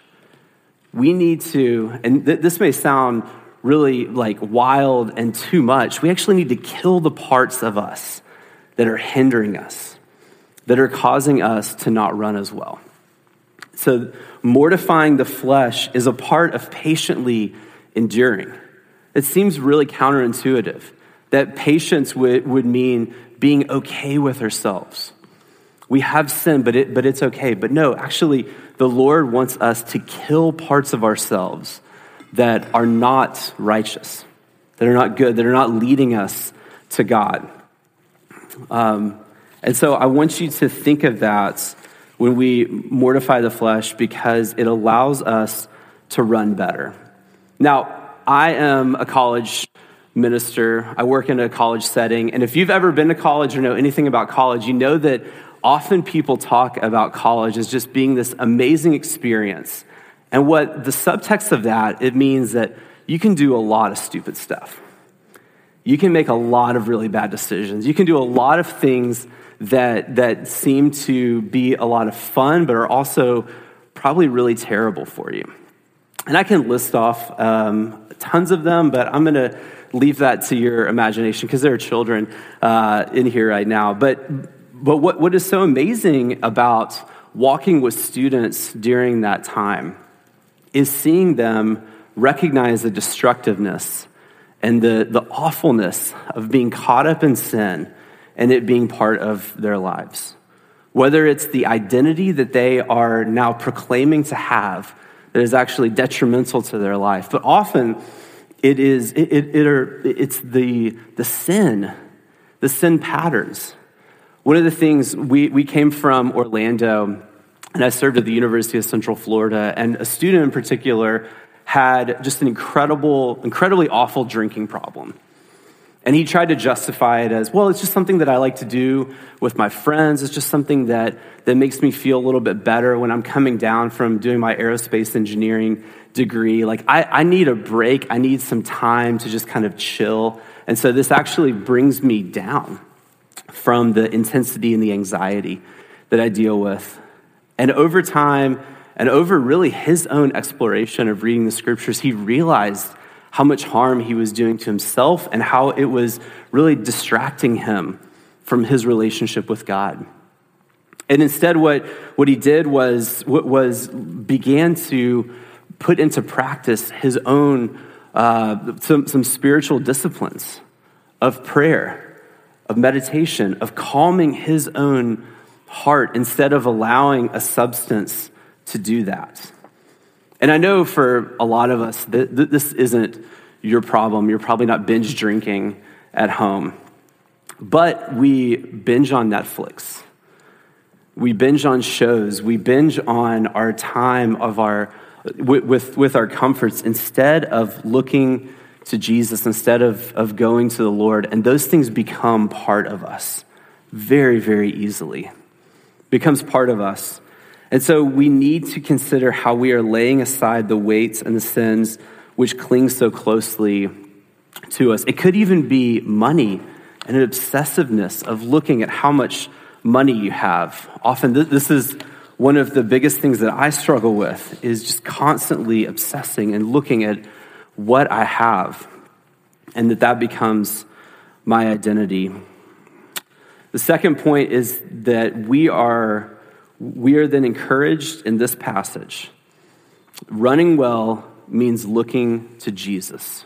We 0.93 1.13
need 1.13 1.43
to, 1.43 1.99
and 2.03 2.25
th- 2.25 2.41
this 2.41 2.59
may 2.59 2.73
sound 2.73 3.25
really 3.69 4.07
like 4.07 4.39
wild 4.41 5.13
and 5.17 5.35
too 5.35 5.63
much, 5.63 6.01
we 6.01 6.11
actually 6.11 6.37
need 6.37 6.49
to 6.49 6.57
kill 6.57 7.01
the 7.01 7.11
parts 7.11 7.63
of 7.63 7.77
us 7.77 8.23
that 8.77 8.89
are 8.89 8.97
hindering 8.97 9.57
us, 9.57 9.97
that 10.67 10.79
are 10.79 10.89
causing 10.89 11.43
us 11.43 11.75
to 11.75 11.91
not 11.91 12.17
run 12.17 12.35
as 12.35 12.51
well. 12.51 12.81
So, 13.75 14.13
mortifying 14.43 15.19
the 15.19 15.25
flesh 15.25 15.89
is 15.95 16.07
a 16.07 16.13
part 16.13 16.55
of 16.55 16.71
patiently 16.71 17.55
enduring. 17.95 18.53
It 19.15 19.25
seems 19.25 19.61
really 19.61 19.87
counterintuitive 19.87 20.83
that 21.31 21.55
patience 21.55 22.17
would, 22.17 22.47
would 22.47 22.65
mean 22.65 23.15
being 23.39 23.71
okay 23.71 24.19
with 24.19 24.43
ourselves. 24.43 25.13
We 25.89 26.01
have 26.01 26.31
sin, 26.31 26.63
but, 26.63 26.75
it, 26.75 26.95
but 26.95 27.07
it's 27.07 27.23
okay. 27.23 27.55
But 27.55 27.71
no, 27.71 27.95
actually, 27.95 28.49
the 28.79 28.89
Lord 28.89 29.31
wants 29.33 29.57
us 29.59 29.83
to 29.93 29.99
kill 29.99 30.53
parts 30.53 30.93
of 30.93 31.05
ourselves 31.05 31.81
that 32.35 32.73
are 32.75 32.87
not 32.87 33.53
righteous, 33.59 34.25
that 34.77 34.89
are 34.89 34.95
not 34.95 35.17
good, 35.17 35.37
that 35.37 35.47
are 35.47 35.53
not 35.53 35.71
leading 35.71 36.15
us 36.15 36.53
to 36.91 37.05
God. 37.05 37.49
Um, 38.71 39.21
and 39.63 39.77
so 39.77 39.95
I 39.95 40.07
want 40.07 40.41
you 40.41 40.51
to 40.51 40.69
think 40.69 41.05
of 41.05 41.21
that 41.21 41.75
when 42.17 42.37
we 42.37 42.65
mortify 42.65 43.41
the 43.41 43.51
flesh 43.51 43.95
because 43.95 44.55
it 44.55 44.67
allows 44.67 45.23
us 45.23 45.69
to 46.11 46.23
run 46.23 46.55
better. 46.55 46.95
Now, 47.59 48.13
I 48.27 48.53
am 48.55 48.95
a 48.95 49.07
college 49.07 49.69
minister. 50.15 50.95
I 50.97 51.05
work 51.05 51.29
in 51.29 51.41
a 51.41 51.49
college 51.49 51.85
setting. 51.85 52.35
And 52.35 52.43
if 52.43 52.57
you've 52.57 52.71
ever 52.71 52.93
been 52.93 53.09
to 53.09 53.15
college 53.15 53.57
or 53.57 53.63
know 53.63 53.75
anything 53.75 54.07
about 54.07 54.29
college, 54.29 54.67
you 54.67 54.75
know 54.75 54.99
that 54.99 55.23
often 55.63 56.03
people 56.03 56.37
talk 56.37 56.77
about 56.77 57.13
college 57.13 57.57
as 57.57 57.69
just 57.69 57.93
being 57.93 58.15
this 58.15 58.35
amazing 58.39 58.95
experience. 58.95 59.85
And 60.31 60.47
what 60.47 60.85
the 60.85 60.91
subtext 60.91 61.53
of 61.53 61.63
that, 61.63 62.03
it 62.03 62.15
means 62.15 62.53
that 62.53 62.77
you 63.07 63.19
can 63.19 63.35
do 63.35 63.57
a 63.57 63.59
lot 63.59 63.91
of 63.91 63.99
stupid 63.99 64.37
stuff. 64.37 64.81
You 65.85 65.97
can 65.97 66.13
make 66.13 66.29
a 66.29 66.35
lot 66.35 66.77
of 66.77 66.89
really 66.89 67.09
bad 67.09 67.31
decisions. 67.31 67.87
You 67.87 67.95
can 67.95 68.05
do 68.05 68.19
a 68.19 68.21
lot 68.23 68.59
of 68.59 68.67
things 68.67 69.27
that, 69.61 70.17
that 70.17 70.47
seem 70.47 70.91
to 70.91 71.41
be 71.43 71.75
a 71.75 71.85
lot 71.85 72.09
of 72.09 72.15
fun, 72.15 72.67
but 72.67 72.77
are 72.77 72.87
also 72.87 73.49
probably 73.95 74.29
really 74.29 74.55
terrible 74.55 75.07
for 75.07 75.33
you. 75.33 75.51
And 76.27 76.37
I 76.37 76.45
can 76.45 76.69
list 76.69 76.95
off 76.95 77.41
um, 77.41 78.07
tons 78.19 78.51
of 78.51 78.63
them, 78.63 78.91
but 78.91 79.09
I'm 79.09 79.25
going 79.25 79.35
to 79.35 79.59
leave 79.95 80.19
that 80.19 80.43
to 80.49 80.57
your 80.57 80.87
imagination 80.87 81.47
because 81.47 81.63
there 81.63 81.73
are 81.73 81.79
children 81.79 82.31
uh, 82.61 83.07
in 83.15 83.25
here 83.25 83.49
right 83.49 83.67
now. 83.67 83.95
But, 83.95 84.29
but 84.75 84.99
what, 84.99 85.19
what 85.19 85.35
is 85.35 85.47
so 85.47 85.63
amazing 85.63 86.45
about 86.45 87.01
walking 87.35 87.81
with 87.81 87.99
students 87.99 88.75
during 88.75 89.23
that 89.23 89.45
time 89.45 89.97
is 90.79 90.89
seeing 90.91 91.35
them 91.35 91.87
recognize 92.15 92.83
the 92.83 92.91
destructiveness 92.91 94.07
and 94.63 94.81
the, 94.81 95.07
the 95.09 95.23
awfulness 95.29 96.15
of 96.31 96.51
being 96.51 96.71
caught 96.71 97.07
up 97.07 97.25
in 97.25 97.35
sin 97.35 97.93
and 98.37 98.53
it 98.53 98.65
being 98.65 98.87
part 98.87 99.19
of 99.19 99.61
their 99.61 99.77
lives. 99.77 100.37
Whether 100.93 101.27
it's 101.27 101.47
the 101.47 101.67
identity 101.67 102.31
that 102.31 102.53
they 102.53 102.81
are 102.81 103.25
now 103.25 103.53
proclaiming 103.53 104.23
to 104.25 104.37
have 104.37 104.95
that 105.33 105.43
is 105.43 105.53
actually 105.53 105.91
detrimental 105.91 106.63
to 106.63 106.79
their 106.79 106.97
life, 106.97 107.29
but 107.31 107.43
often 107.45 108.01
it 108.63 108.79
is 108.79 109.13
it, 109.13 109.33
it, 109.33 109.55
it 109.55 109.67
are, 109.67 110.01
it's 110.07 110.41
the, 110.41 110.97
the 111.17 111.25
sin, 111.25 111.93
the 112.61 112.69
sin 112.69 113.01
patterns. 113.01 113.75
One 114.45 114.57
of 114.57 114.65
the 114.65 114.71
things 114.71 115.15
we, 115.15 115.49
we 115.49 115.65
came 115.65 115.91
from 115.91 116.33
Orlando, 116.33 117.28
and 117.75 117.85
I 117.85 117.91
served 117.91 118.17
at 118.17 118.25
the 118.25 118.33
University 118.33 118.79
of 118.79 118.85
Central 118.85 119.17
Florida, 119.17 119.73
and 119.77 119.97
a 119.97 120.05
student 120.05 120.45
in 120.45 120.51
particular 120.51 121.29
had 121.65 122.25
just 122.25 122.41
an 122.41 122.49
incredible, 122.49 123.41
incredibly 123.45 123.89
awful 123.89 124.25
drinking 124.25 124.69
problem. 124.69 125.15
And 126.05 126.17
he 126.17 126.25
tried 126.25 126.49
to 126.49 126.57
justify 126.57 127.21
it 127.21 127.33
as, 127.33 127.53
well, 127.53 127.69
it's 127.69 127.81
just 127.81 127.93
something 127.93 128.19
that 128.19 128.29
I 128.31 128.39
like 128.39 128.57
to 128.57 128.65
do 128.65 129.15
with 129.41 129.59
my 129.59 129.69
friends. 129.69 130.23
It's 130.23 130.33
just 130.33 130.49
something 130.49 130.87
that, 130.87 131.19
that 131.45 131.57
makes 131.57 131.83
me 131.83 131.91
feel 131.91 132.19
a 132.19 132.25
little 132.25 132.41
bit 132.41 132.65
better 132.65 132.99
when 132.99 133.11
I'm 133.11 133.23
coming 133.23 133.59
down 133.59 133.91
from 133.91 134.19
doing 134.19 134.41
my 134.41 134.55
aerospace 134.55 135.15
engineering 135.15 135.85
degree. 136.15 136.65
Like, 136.65 136.85
I, 136.89 137.03
I 137.03 137.23
need 137.25 137.49
a 137.49 137.55
break. 137.55 138.07
I 138.09 138.17
need 138.17 138.41
some 138.41 138.63
time 138.63 139.19
to 139.19 139.29
just 139.29 139.47
kind 139.47 139.67
of 139.67 139.77
chill. 139.77 140.41
And 140.67 140.79
so 140.79 140.93
this 140.93 141.11
actually 141.11 141.53
brings 141.53 142.03
me 142.03 142.23
down 142.23 142.81
from 143.49 143.93
the 143.93 144.11
intensity 144.11 144.73
and 144.73 144.83
the 144.83 144.93
anxiety 144.93 145.61
that 146.09 146.21
I 146.21 146.31
deal 146.31 146.59
with. 146.59 146.99
And 147.59 147.73
over 147.73 148.01
time, 148.03 148.61
and 148.97 149.09
over 149.09 149.39
really 149.39 149.71
his 149.71 150.07
own 150.07 150.35
exploration 150.35 151.09
of 151.09 151.23
reading 151.23 151.45
the 151.45 151.51
scriptures, 151.51 152.01
he 152.01 152.13
realized 152.13 152.93
how 153.31 153.45
much 153.45 153.65
harm 153.65 154.01
he 154.01 154.15
was 154.15 154.33
doing 154.33 154.57
to 154.59 154.65
himself 154.67 155.29
and 155.33 155.43
how 155.43 155.71
it 155.71 155.85
was 155.85 156.19
really 156.51 156.75
distracting 156.75 157.57
him 157.57 158.01
from 158.43 158.65
his 158.65 158.87
relationship 158.87 159.51
with 159.51 159.67
God. 159.67 160.07
And 161.09 161.23
instead, 161.23 161.57
what, 161.57 161.87
what 162.17 162.29
he 162.29 162.37
did 162.37 162.67
was, 162.67 163.25
was 163.27 163.89
began 163.89 164.75
to 164.75 165.35
put 165.79 166.01
into 166.01 166.23
practice 166.23 166.91
his 166.91 167.19
own, 167.25 167.79
uh, 168.15 168.77
some, 168.81 169.07
some 169.07 169.25
spiritual 169.25 169.79
disciplines 169.79 170.61
of 171.21 171.45
prayer, 171.45 172.23
of 172.67 172.77
meditation, 172.77 173.55
of 173.61 173.75
calming 173.75 174.33
his 174.33 174.69
own 174.75 175.27
heart 175.69 176.17
instead 176.17 176.53
of 176.53 176.67
allowing 176.67 177.31
a 177.33 177.41
substance 177.41 178.31
to 178.67 178.79
do 178.79 179.05
that. 179.05 179.53
And 180.41 180.51
I 180.51 180.59
know 180.59 180.85
for 180.85 181.37
a 181.39 181.45
lot 181.45 181.71
of 181.71 181.81
us 181.81 182.05
this 182.09 182.73
isn't 182.73 183.25
your 183.61 183.81
problem. 183.81 184.31
You're 184.31 184.39
probably 184.39 184.67
not 184.67 184.87
binge 184.87 185.17
drinking 185.17 185.81
at 186.15 186.31
home. 186.31 186.75
But 187.61 188.15
we 188.15 188.57
binge 188.57 189.13
on 189.13 189.31
Netflix. 189.31 190.03
We 191.17 191.33
binge 191.33 191.65
on 191.65 191.81
shows. 191.81 192.41
We 192.41 192.57
binge 192.57 193.01
on 193.01 193.49
our 193.49 193.73
time 193.73 194.37
of 194.37 194.59
our 194.59 194.95
with, 195.37 195.65
with, 195.65 195.97
with 195.97 196.17
our 196.17 196.27
comforts 196.27 196.83
instead 196.83 197.45
of 197.45 197.85
looking 197.85 198.55
to 198.87 198.97
Jesus, 198.97 199.45
instead 199.45 199.83
of, 199.83 200.13
of 200.15 200.37
going 200.37 200.69
to 200.71 200.83
the 200.83 200.91
Lord. 200.91 201.29
And 201.31 201.45
those 201.45 201.67
things 201.67 201.91
become 201.91 202.49
part 202.49 202.87
of 202.87 203.05
us 203.05 203.45
very, 203.93 204.39
very 204.39 204.71
easily. 204.71 205.31
Becomes 206.11 206.43
part 206.43 206.71
of 206.71 206.81
us. 206.81 207.21
And 207.71 207.83
so 207.83 208.03
we 208.03 208.29
need 208.29 208.67
to 208.69 208.81
consider 208.81 209.31
how 209.31 209.55
we 209.55 209.73
are 209.73 209.83
laying 209.83 210.23
aside 210.23 210.69
the 210.69 210.77
weights 210.77 211.21
and 211.21 211.37
the 211.37 211.41
sins 211.41 211.99
which 212.37 212.57
cling 212.57 212.89
so 212.89 213.11
closely 213.11 213.91
to 214.71 214.93
us. 214.93 215.05
It 215.07 215.19
could 215.19 215.37
even 215.37 215.69
be 215.69 216.01
money 216.01 216.61
and 217.07 217.17
an 217.17 217.29
obsessiveness 217.29 218.23
of 218.23 218.43
looking 218.43 218.83
at 218.83 218.91
how 218.91 219.13
much 219.13 219.49
money 219.83 220.13
you 220.13 220.31
have. 220.31 220.89
Often, 221.03 221.33
this 221.33 221.71
is 221.71 221.97
one 222.37 222.57
of 222.57 222.75
the 222.75 222.83
biggest 222.83 223.21
things 223.21 223.41
that 223.41 223.53
I 223.53 223.71
struggle 223.71 224.15
with 224.15 224.65
is 224.65 224.85
just 224.85 225.05
constantly 225.05 225.87
obsessing 225.87 226.55
and 226.55 226.71
looking 226.71 227.05
at 227.05 227.25
what 227.77 228.11
I 228.11 228.25
have, 228.25 228.87
and 229.75 229.91
that 229.91 230.01
that 230.01 230.19
becomes 230.19 230.85
my 231.45 231.69
identity. 231.69 232.33
The 233.73 233.79
second 233.79 234.19
point 234.19 234.53
is 234.53 234.83
that 234.91 235.37
we 235.37 235.69
are 235.69 236.39
we 236.81 237.17
are 237.17 237.27
then 237.27 237.45
encouraged 237.45 238.25
in 238.25 238.39
this 238.39 238.55
passage. 238.55 239.31
Running 240.29 240.77
well 240.77 241.29
means 241.49 241.85
looking 241.85 242.57
to 242.59 242.71
Jesus. 242.71 243.45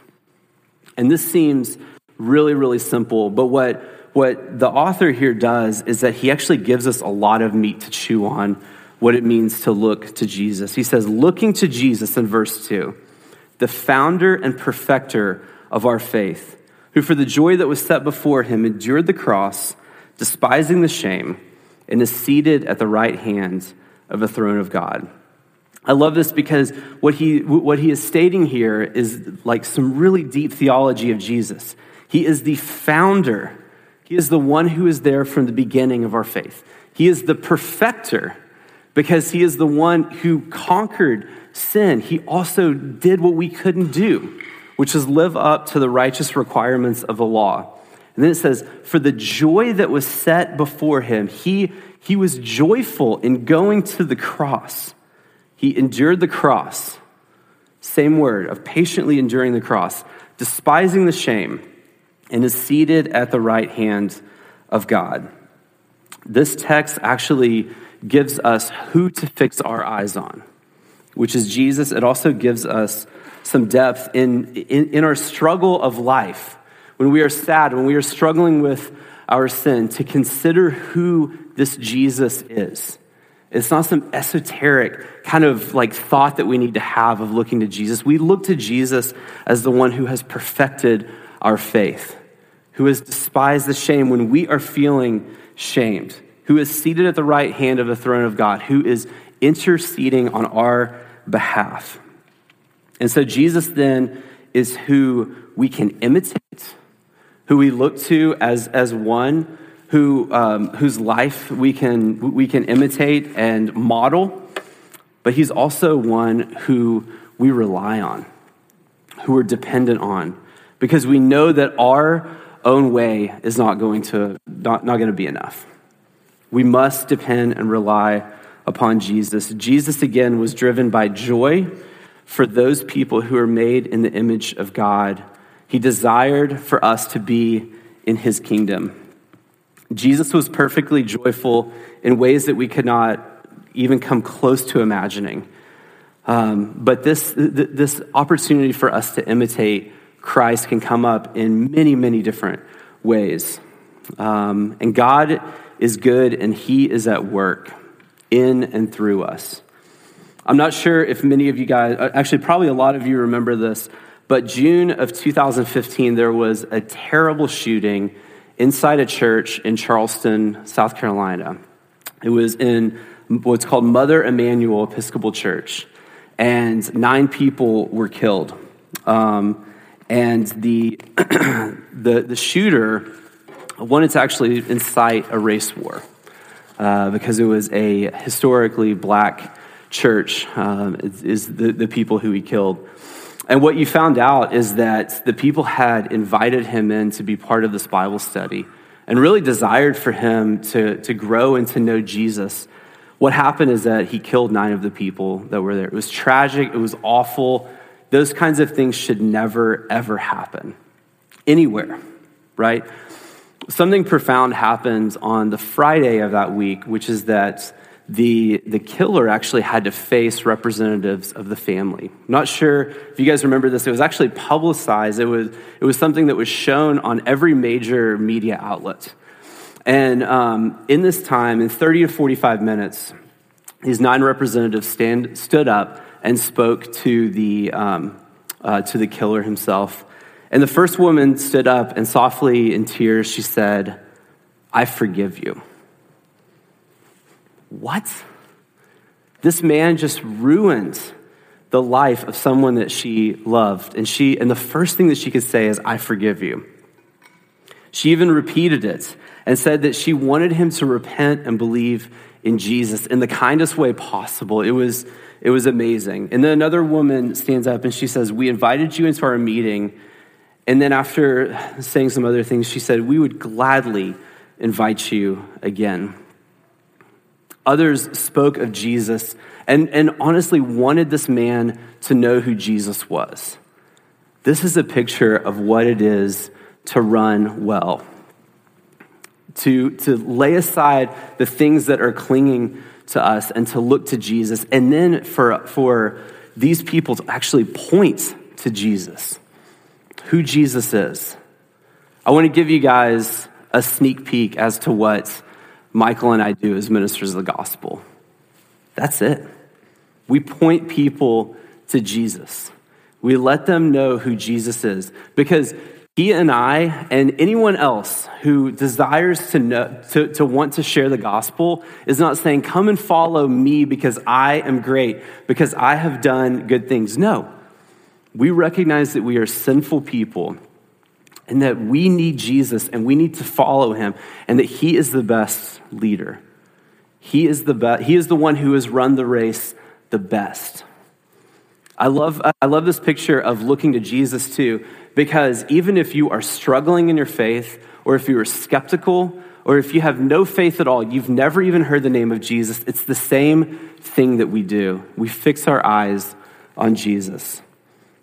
And 0.97 1.11
this 1.11 1.25
seems 1.31 1.79
really, 2.19 2.55
really 2.55 2.79
simple, 2.79 3.31
but 3.31 3.47
what, 3.47 3.83
what 4.13 4.59
the 4.59 4.69
author 4.69 5.11
here 5.11 5.35
does 5.35 5.83
is 5.83 6.03
that 6.03 6.15
he 6.15 6.31
actually 6.31 6.59
gives 6.59 6.87
us 6.87 7.01
a 7.01 7.09
lot 7.09 7.41
of 7.43 7.55
meat 7.55 7.81
to 7.81 7.91
chew 7.91 8.27
on 8.27 8.63
what 8.99 9.15
it 9.15 9.25
means 9.25 9.63
to 9.63 9.73
look 9.73 10.15
to 10.17 10.27
Jesus. 10.27 10.75
He 10.75 10.83
says, 10.83 11.09
looking 11.09 11.53
to 11.55 11.67
Jesus 11.67 12.17
in 12.17 12.27
verse 12.27 12.67
2, 12.69 12.95
the 13.59 13.69
founder 13.69 14.35
and 14.35 14.57
perfecter 14.57 15.43
of 15.71 15.87
our 15.87 15.99
faith, 15.99 16.59
who 16.93 17.03
for 17.03 17.15
the 17.15 17.25
joy 17.25 17.57
that 17.57 17.67
was 17.67 17.85
set 17.85 18.05
before 18.05 18.43
him 18.43 18.65
endured 18.65 19.07
the 19.07 19.15
cross, 19.15 19.75
despising 20.23 20.83
the 20.83 20.89
shame 20.89 21.37
and 21.89 22.01
is 22.01 22.15
seated 22.15 22.65
at 22.67 22.79
the 22.79 22.87
right 22.87 23.19
hand 23.19 23.75
of 24.09 24.21
the 24.21 24.29
throne 24.29 24.57
of 24.57 24.71
God. 24.71 25.11
I 25.85 25.95
love 25.95 26.15
this 26.15 26.31
because 26.31 26.71
what 27.01 27.15
he, 27.15 27.41
what 27.41 27.81
he 27.81 27.91
is 27.91 28.01
stating 28.01 28.47
here 28.47 28.81
is 28.85 29.21
like 29.43 29.65
some 29.65 29.99
really 29.99 30.23
deep 30.23 30.53
theology 30.53 31.11
of 31.11 31.19
Jesus. 31.19 31.75
He 32.07 32.25
is 32.25 32.45
the 32.45 32.55
founder, 32.55 33.59
he 34.05 34.15
is 34.15 34.29
the 34.29 34.39
one 34.39 34.69
who 34.69 34.87
is 34.87 35.01
there 35.01 35.25
from 35.25 35.47
the 35.47 35.53
beginning 35.53 36.05
of 36.05 36.15
our 36.15 36.23
faith. 36.23 36.63
He 36.95 37.09
is 37.09 37.25
the 37.25 37.35
perfecter 37.35 38.37
because 38.95 39.33
he 39.33 39.43
is 39.43 39.57
the 39.57 39.67
one 39.67 40.05
who 40.05 40.43
conquered 40.51 41.29
sin. 41.53 42.01
He 42.01 42.21
also 42.21 42.73
did 42.75 43.21
what 43.21 43.35
we 43.35 43.49
couldn't 43.49 43.91
do, 43.91 44.41
which 44.77 44.95
is 44.95 45.09
live 45.09 45.37
up 45.37 45.67
to 45.71 45.81
the 45.81 45.91
righteous 45.91 46.37
requirements 46.37 47.03
of 47.03 47.17
the 47.17 47.27
law. 47.27 47.77
And 48.15 48.25
then 48.25 48.31
it 48.31 48.37
says, 48.37 48.67
For 48.85 48.99
the 48.99 49.13
joy 49.13 49.73
that 49.75 49.91
was 49.91 50.07
set 50.07 50.57
before 50.57 51.01
him, 51.01 51.29
he, 51.29 51.73
he 52.01 52.17
was 52.17 52.39
joyful 52.39 53.19
in 53.19 53.45
going 53.45 53.83
to 53.85 54.05
the 54.05 54.17
cross. 54.17 54.95
He 55.57 55.77
endured 55.77 56.21
the 56.21 56.29
cross, 56.29 56.99
same 57.81 58.19
word, 58.19 58.49
of 58.49 58.65
patiently 58.65 59.19
enduring 59.19 59.53
the 59.53 59.61
cross, 59.61 60.05
despising 60.37 61.07
the 61.07 61.13
shame, 61.13 61.63
and 62.31 62.45
is 62.45 62.55
seated 62.55 63.09
at 63.09 63.31
the 63.31 63.41
right 63.41 63.71
hand 63.71 64.21
of 64.69 64.87
God. 64.87 65.31
This 66.27 66.57
text 66.57 66.99
actually 67.03 67.71
gives 68.07 68.39
us 68.41 68.71
who 68.71 69.11
to 69.11 69.27
fix 69.27 69.61
our 69.61 69.85
eyes 69.85 70.17
on, 70.17 70.43
which 71.15 71.35
is 71.35 71.53
Jesus. 71.53 71.93
It 71.93 72.05
also 72.05 72.33
gives 72.33 72.67
us 72.67 73.07
some 73.43 73.69
depth 73.69 74.11
in, 74.15 74.57
in, 74.57 74.91
in 74.91 75.05
our 75.05 75.15
struggle 75.15 75.81
of 75.81 75.99
life 75.99 76.57
when 77.03 77.11
we 77.11 77.23
are 77.23 77.29
sad, 77.29 77.75
when 77.75 77.85
we 77.85 77.97
are 77.97 78.03
struggling 78.03 78.63
with 78.63 78.97
our 79.29 79.49
sin, 79.49 79.89
to 79.89 80.05
consider 80.05 80.71
who 80.71 81.37
this 81.57 81.77
Jesus 81.77 82.43
is. 82.43 82.97
It's 83.51 83.73
not 83.73 83.87
some 83.87 84.09
esoteric 84.13 85.25
kind 85.25 85.43
of 85.43 85.75
like 85.75 85.95
thought 85.95 86.37
that 86.37 86.47
we 86.47 86.59
need 86.59 86.75
to 86.75 86.81
have 86.81 87.21
of 87.21 87.33
looking 87.33 87.59
to 87.59 87.67
Jesus. 87.67 88.05
We 88.05 88.19
look 88.19 88.45
to 88.45 88.55
Jesus 88.55 89.15
as 89.47 89.65
the 89.65 89.71
one 89.73 89.91
who 89.91 90.07
has 90.07 90.23
perfected 90.23 91.11
our 91.41 91.57
faith, 91.57 92.17
who 92.75 92.87
has 92.87 93.01
despised 93.01 93.67
the 93.67 93.75
shame 93.75 94.09
when 94.09 94.31
we 94.31 94.47
are 94.47 94.61
feeling 94.61 95.37
shamed, 95.57 96.15
who 96.45 96.57
is 96.57 96.71
seated 96.71 97.07
at 97.07 97.17
the 97.17 97.25
right 97.25 97.53
hand 97.53 97.81
of 97.81 97.89
the 97.89 97.97
throne 97.97 98.25
of 98.25 98.37
God, 98.37 98.63
who 98.63 98.87
is 98.87 99.09
interceding 99.41 100.29
on 100.29 100.47
our 100.47 101.01
behalf. 101.29 101.99
And 103.01 103.11
so 103.11 103.25
Jesus 103.25 103.67
then 103.67 104.23
is 104.55 104.77
who 104.77 105.35
we 105.57 105.69
can 105.69 105.99
imitate 105.99 106.77
who 107.47 107.57
we 107.57 107.71
look 107.71 107.99
to 107.99 108.37
as, 108.41 108.69
as 108.69 108.95
one 108.95 109.59
who, 109.89 110.33
um, 110.33 110.69
whose 110.69 110.99
life 110.99 111.51
we 111.51 111.73
can, 111.73 112.33
we 112.33 112.47
can 112.47 112.65
imitate 112.65 113.29
and 113.37 113.75
model, 113.75 114.43
but 115.23 115.35
he's 115.35 115.51
also 115.51 115.97
one 115.97 116.41
who 116.53 117.05
we 117.37 117.51
rely 117.51 118.01
on, 118.01 118.25
who 119.25 119.35
we're 119.35 119.43
dependent 119.43 120.01
on, 120.01 120.41
because 120.79 121.07
we 121.07 121.19
know 121.19 121.53
that 121.53 121.75
our 121.79 122.27
own 122.65 122.93
way 122.93 123.35
is 123.43 123.59
not 123.59 123.75
going 123.79 124.03
to, 124.03 124.39
not, 124.47 124.85
not 124.85 124.97
going 124.97 125.09
to 125.09 125.13
be 125.13 125.27
enough. 125.27 125.67
We 126.51 126.65
must 126.65 127.09
depend 127.09 127.53
and 127.53 127.71
rely 127.71 128.25
upon 128.67 129.01
Jesus. 129.01 129.51
Jesus, 129.55 130.03
again, 130.03 130.39
was 130.39 130.55
driven 130.55 130.91
by 130.91 131.09
joy 131.09 131.67
for 132.25 132.47
those 132.47 132.83
people 132.85 133.21
who 133.21 133.37
are 133.37 133.47
made 133.47 133.87
in 133.87 134.03
the 134.03 134.13
image 134.13 134.55
of 134.55 134.73
God. 134.73 135.23
He 135.73 135.79
desired 135.79 136.61
for 136.61 136.85
us 136.85 137.07
to 137.15 137.19
be 137.19 137.73
in 138.05 138.17
his 138.17 138.41
kingdom. 138.41 138.95
Jesus 139.95 140.35
was 140.35 140.47
perfectly 140.47 141.03
joyful 141.03 141.73
in 142.03 142.19
ways 142.19 142.45
that 142.45 142.57
we 142.57 142.69
could 142.69 142.85
not 142.85 143.47
even 143.73 143.99
come 143.99 144.21
close 144.21 144.67
to 144.67 144.83
imagining. 144.83 145.49
Um, 146.27 146.75
but 146.77 147.05
this, 147.05 147.33
th- 147.33 147.71
this 147.73 148.03
opportunity 148.13 148.73
for 148.73 148.93
us 148.93 149.15
to 149.15 149.27
imitate 149.27 149.95
Christ 150.21 150.69
can 150.69 150.79
come 150.79 151.07
up 151.07 151.39
in 151.39 151.71
many, 151.71 151.95
many 151.95 152.21
different 152.21 152.61
ways. 153.03 153.59
Um, 154.19 154.77
and 154.79 154.95
God 154.95 155.41
is 155.79 155.97
good 155.97 156.35
and 156.35 156.53
He 156.53 156.91
is 156.91 157.09
at 157.09 157.25
work 157.25 157.73
in 158.31 158.63
and 158.63 158.93
through 158.93 159.23
us. 159.23 159.63
I'm 160.45 160.59
not 160.59 160.75
sure 160.75 161.03
if 161.03 161.25
many 161.25 161.49
of 161.49 161.57
you 161.57 161.65
guys, 161.65 161.97
uh, 161.97 162.11
actually, 162.13 162.45
probably 162.45 162.69
a 162.69 162.75
lot 162.75 162.95
of 162.95 163.07
you 163.07 163.17
remember 163.21 163.57
this, 163.57 163.89
but 164.33 164.47
June 164.47 164.91
of 164.91 165.13
2015, 165.13 166.15
there 166.15 166.33
was 166.33 166.65
a 166.71 166.81
terrible 166.81 167.47
shooting 167.47 168.15
inside 168.57 168.99
a 168.99 169.05
church 169.05 169.59
in 169.59 169.77
Charleston, 169.77 170.65
South 170.65 170.97
Carolina. 170.97 171.59
It 172.23 172.31
was 172.31 172.55
in 172.55 172.99
what's 173.29 173.67
called 173.67 173.85
Mother 173.85 174.25
Emanuel 174.25 174.85
Episcopal 174.85 175.33
Church, 175.33 175.87
and 176.39 176.95
nine 176.95 177.29
people 177.29 177.89
were 177.89 178.09
killed. 178.09 178.59
Um, 179.05 179.71
and 180.09 180.47
the, 180.47 180.99
the, 181.17 182.25
the 182.27 182.35
shooter 182.35 183.13
wanted 183.79 184.13
to 184.13 184.21
actually 184.21 184.67
incite 184.67 185.27
a 185.31 185.39
race 185.39 185.77
war 185.77 186.03
uh, 186.79 187.11
because 187.11 187.39
it 187.39 187.45
was 187.45 187.71
a 187.71 188.11
historically 188.23 188.95
black 188.95 189.59
church, 189.91 190.47
um, 190.57 190.97
is, 191.03 191.55
the, 191.55 191.71
the 191.71 191.87
people 191.87 192.19
who 192.19 192.31
he 192.31 192.41
killed. 192.41 192.89
And 193.49 193.61
what 193.61 193.77
you 193.77 193.87
found 193.87 194.19
out 194.19 194.55
is 194.55 194.77
that 194.77 195.25
the 195.25 195.33
people 195.33 195.65
had 195.65 196.13
invited 196.13 196.67
him 196.67 196.91
in 196.91 197.11
to 197.13 197.23
be 197.23 197.37
part 197.37 197.65
of 197.65 197.73
this 197.73 197.87
Bible 197.87 198.19
study 198.19 198.67
and 199.07 199.19
really 199.19 199.41
desired 199.41 199.97
for 199.97 200.13
him 200.13 200.61
to, 200.63 200.99
to 201.03 201.15
grow 201.15 201.57
and 201.57 201.67
to 201.69 201.81
know 201.81 202.01
Jesus. 202.01 202.69
What 203.19 203.33
happened 203.33 203.71
is 203.71 203.85
that 203.85 204.09
he 204.09 204.19
killed 204.19 204.53
nine 204.53 204.73
of 204.73 204.83
the 204.83 204.91
people 204.91 205.39
that 205.51 205.61
were 205.61 205.75
there. 205.75 205.87
It 205.87 205.93
was 205.93 206.09
tragic, 206.09 206.69
it 206.73 206.79
was 206.79 206.95
awful. 207.03 207.69
Those 208.11 208.33
kinds 208.33 208.61
of 208.61 208.75
things 208.75 208.95
should 208.95 209.21
never, 209.21 209.87
ever 209.91 210.19
happen 210.19 210.75
anywhere, 211.47 211.99
right? 212.57 212.85
Something 213.69 214.05
profound 214.05 214.55
happens 214.55 215.17
on 215.17 215.51
the 215.51 215.59
Friday 215.59 216.19
of 216.19 216.33
that 216.33 216.53
week, 216.53 216.85
which 216.85 217.09
is 217.09 217.25
that 217.25 217.73
the, 218.09 218.63
the 218.67 218.79
killer 218.79 219.29
actually 219.29 219.63
had 219.63 219.85
to 219.85 219.93
face 219.93 220.45
representatives 220.45 221.33
of 221.33 221.49
the 221.49 221.57
family. 221.57 222.11
Not 222.29 222.49
sure 222.49 222.83
if 222.83 223.19
you 223.19 223.25
guys 223.25 223.45
remember 223.45 223.71
this. 223.71 223.87
It 223.87 223.91
was 223.91 224.01
actually 224.01 224.31
publicized. 224.31 225.21
It 225.21 225.27
was, 225.27 225.49
it 225.81 225.85
was 225.85 225.97
something 225.97 226.27
that 226.27 226.35
was 226.35 226.49
shown 226.49 226.99
on 226.99 227.27
every 227.27 227.55
major 227.55 228.19
media 228.19 228.59
outlet. 228.61 229.15
And 229.87 230.23
um, 230.23 230.85
in 230.89 231.03
this 231.03 231.23
time, 231.23 231.61
in 231.61 231.69
30 231.69 232.03
to 232.03 232.09
45 232.09 232.63
minutes, 232.63 233.13
these 233.83 234.01
nine 234.01 234.23
representatives 234.23 234.87
stand, 234.87 235.37
stood 235.37 235.69
up 235.69 236.01
and 236.23 236.39
spoke 236.39 236.93
to 236.93 237.31
the, 237.31 237.73
um, 237.73 238.21
uh, 238.61 238.83
to 238.83 238.99
the 238.99 239.07
killer 239.07 239.43
himself. 239.43 240.05
And 240.51 240.63
the 240.63 240.69
first 240.69 240.99
woman 240.99 241.39
stood 241.39 241.67
up 241.67 241.97
and 241.97 242.07
softly 242.07 242.75
in 242.75 242.85
tears, 242.85 243.31
she 243.31 243.43
said, 243.43 244.01
I 244.73 244.85
forgive 244.85 245.39
you. 245.39 245.63
What? 247.81 248.11
This 249.41 249.63
man 249.63 249.97
just 249.97 250.23
ruined 250.23 251.01
the 251.71 251.83
life 251.83 252.25
of 252.25 252.37
someone 252.37 252.75
that 252.75 252.93
she 252.93 253.35
loved. 253.47 253.95
And 253.97 254.07
she 254.07 254.39
and 254.39 254.51
the 254.51 254.55
first 254.55 254.97
thing 254.97 255.09
that 255.09 255.17
she 255.17 255.31
could 255.31 255.43
say 255.43 255.67
is, 255.67 255.81
I 255.85 255.97
forgive 255.97 256.43
you. 256.43 256.67
She 257.91 258.11
even 258.11 258.31
repeated 258.31 258.85
it 258.85 259.17
and 259.47 259.59
said 259.59 259.83
that 259.83 259.97
she 259.97 260.13
wanted 260.13 260.53
him 260.53 260.71
to 260.71 260.87
repent 260.87 261.47
and 261.47 261.59
believe 261.59 262.15
in 262.43 262.59
Jesus 262.59 263.07
in 263.07 263.21
the 263.21 263.27
kindest 263.27 263.79
way 263.79 263.93
possible. 263.93 264.61
It 264.61 264.71
was, 264.73 265.07
it 265.41 265.51
was 265.51 265.67
amazing. 265.67 266.29
And 266.31 266.45
then 266.45 266.53
another 266.53 266.83
woman 266.83 267.35
stands 267.35 267.67
up 267.67 267.85
and 267.85 267.93
she 267.93 268.07
says, 268.07 268.31
We 268.31 268.49
invited 268.49 268.99
you 268.99 269.07
into 269.07 269.25
our 269.25 269.39
meeting. 269.39 269.99
And 270.67 270.81
then 270.81 270.93
after 270.93 271.59
saying 271.81 272.11
some 272.11 272.25
other 272.25 272.45
things, 272.45 272.69
she 272.69 272.81
said, 272.81 273.01
We 273.01 273.19
would 273.19 273.39
gladly 273.39 274.15
invite 274.59 275.11
you 275.11 275.49
again. 275.63 276.15
Others 277.65 278.19
spoke 278.19 278.57
of 278.59 278.73
Jesus 278.73 279.37
and, 279.67 279.89
and 279.91 280.11
honestly 280.21 280.61
wanted 280.61 281.11
this 281.11 281.29
man 281.29 281.79
to 282.03 282.15
know 282.15 282.41
who 282.41 282.55
Jesus 282.55 283.09
was. 283.09 283.57
This 284.43 284.65
is 284.65 284.77
a 284.77 284.83
picture 284.83 285.37
of 285.37 285.61
what 285.61 285.87
it 285.87 286.03
is 286.03 286.51
to 286.87 287.01
run 287.01 287.65
well, 287.65 288.05
to, 289.57 289.91
to 289.99 290.17
lay 290.17 290.55
aside 290.55 291.15
the 291.39 291.47
things 291.47 291.87
that 291.87 292.01
are 292.01 292.13
clinging 292.13 292.83
to 293.09 293.25
us 293.25 293.53
and 293.53 293.67
to 293.69 293.81
look 293.81 294.07
to 294.07 294.17
Jesus, 294.17 294.67
and 294.73 294.93
then 294.93 295.23
for, 295.23 295.65
for 295.67 296.19
these 296.57 296.83
people 296.83 297.15
to 297.15 297.25
actually 297.29 297.65
point 297.65 298.35
to 298.57 298.71
Jesus, 298.71 299.39
who 300.25 300.43
Jesus 300.43 300.93
is. 300.93 301.37
I 302.27 302.31
want 302.33 302.47
to 302.47 302.53
give 302.53 302.71
you 302.71 302.81
guys 302.81 303.49
a 303.71 303.83
sneak 303.83 304.25
peek 304.25 304.57
as 304.57 304.81
to 304.81 304.93
what 304.93 305.43
Michael 305.93 306.33
and 306.33 306.43
I 306.43 306.53
do 306.53 306.77
as 306.77 306.91
ministers 306.91 307.35
of 307.35 307.45
the 307.45 307.53
gospel. 307.53 308.03
That's 308.95 309.23
it. 309.23 309.47
We 310.29 310.41
point 310.41 310.89
people 310.89 311.57
to 311.89 312.01
Jesus. 312.01 312.71
We 313.21 313.37
let 313.37 313.67
them 313.67 313.93
know 313.93 314.19
who 314.19 314.35
Jesus 314.35 314.85
is 314.85 315.13
because 315.35 315.75
he 316.17 316.33
and 316.33 316.51
I 316.51 317.07
and 317.11 317.35
anyone 317.39 317.77
else 317.77 318.27
who 318.43 318.71
desires 318.71 319.51
to, 319.53 319.59
know, 319.59 320.03
to, 320.11 320.33
to 320.35 320.45
want 320.45 320.75
to 320.75 320.83
share 320.83 321.09
the 321.09 321.17
gospel 321.17 321.85
is 322.07 322.19
not 322.19 322.37
saying, 322.37 322.63
Come 322.63 322.89
and 322.89 322.99
follow 322.99 323.49
me 323.49 323.85
because 323.85 324.19
I 324.27 324.57
am 324.57 324.81
great, 324.81 325.23
because 325.47 325.73
I 325.75 325.95
have 325.95 326.21
done 326.21 326.67
good 326.67 326.89
things. 326.89 327.17
No. 327.17 327.51
We 328.35 328.51
recognize 328.51 329.15
that 329.15 329.23
we 329.23 329.37
are 329.37 329.47
sinful 329.47 330.03
people 330.03 330.57
and 331.53 331.61
that 331.61 331.79
we 331.79 332.09
need 332.09 332.39
Jesus 332.39 332.89
and 332.89 333.05
we 333.05 333.15
need 333.15 333.35
to 333.35 333.45
follow 333.45 333.93
him 333.93 334.15
and 334.49 334.59
that 334.59 334.65
he 334.65 334.97
is 334.97 335.11
the 335.11 335.23
best 335.23 335.81
leader. 335.93 336.41
He 337.21 337.47
is 337.47 337.65
the 337.65 337.75
best. 337.75 338.05
He 338.05 338.17
is 338.17 338.27
the 338.27 338.35
one 338.35 338.57
who 338.57 338.73
has 338.73 338.89
run 338.89 339.15
the 339.17 339.27
race 339.27 339.75
the 340.09 340.19
best. 340.19 340.85
I 341.99 342.09
love, 342.09 342.41
I 342.61 342.67
love 342.67 342.87
this 342.87 342.99
picture 342.99 343.39
of 343.39 343.63
looking 343.63 343.93
to 343.93 344.01
Jesus 344.01 344.57
too, 344.57 344.85
because 345.15 345.65
even 345.69 345.99
if 345.99 346.15
you 346.15 346.31
are 346.31 346.41
struggling 346.41 347.11
in 347.11 347.19
your 347.19 347.27
faith, 347.27 347.87
or 348.05 348.17
if 348.17 348.29
you 348.29 348.39
are 348.39 348.45
skeptical, 348.47 349.39
or 349.65 349.77
if 349.79 349.95
you 349.95 350.01
have 350.01 350.19
no 350.19 350.45
faith 350.45 350.81
at 350.81 350.89
all, 350.89 351.05
you've 351.05 351.29
never 351.29 351.61
even 351.63 351.83
heard 351.83 352.03
the 352.03 352.11
name 352.11 352.33
of 352.33 352.41
Jesus, 352.41 352.83
it's 352.87 353.05
the 353.05 353.15
same 353.15 353.79
thing 354.01 354.39
that 354.39 354.49
we 354.49 354.63
do. 354.63 355.05
We 355.17 355.29
fix 355.29 355.69
our 355.69 355.85
eyes 355.87 356.35
on 356.77 356.95
Jesus 356.95 357.63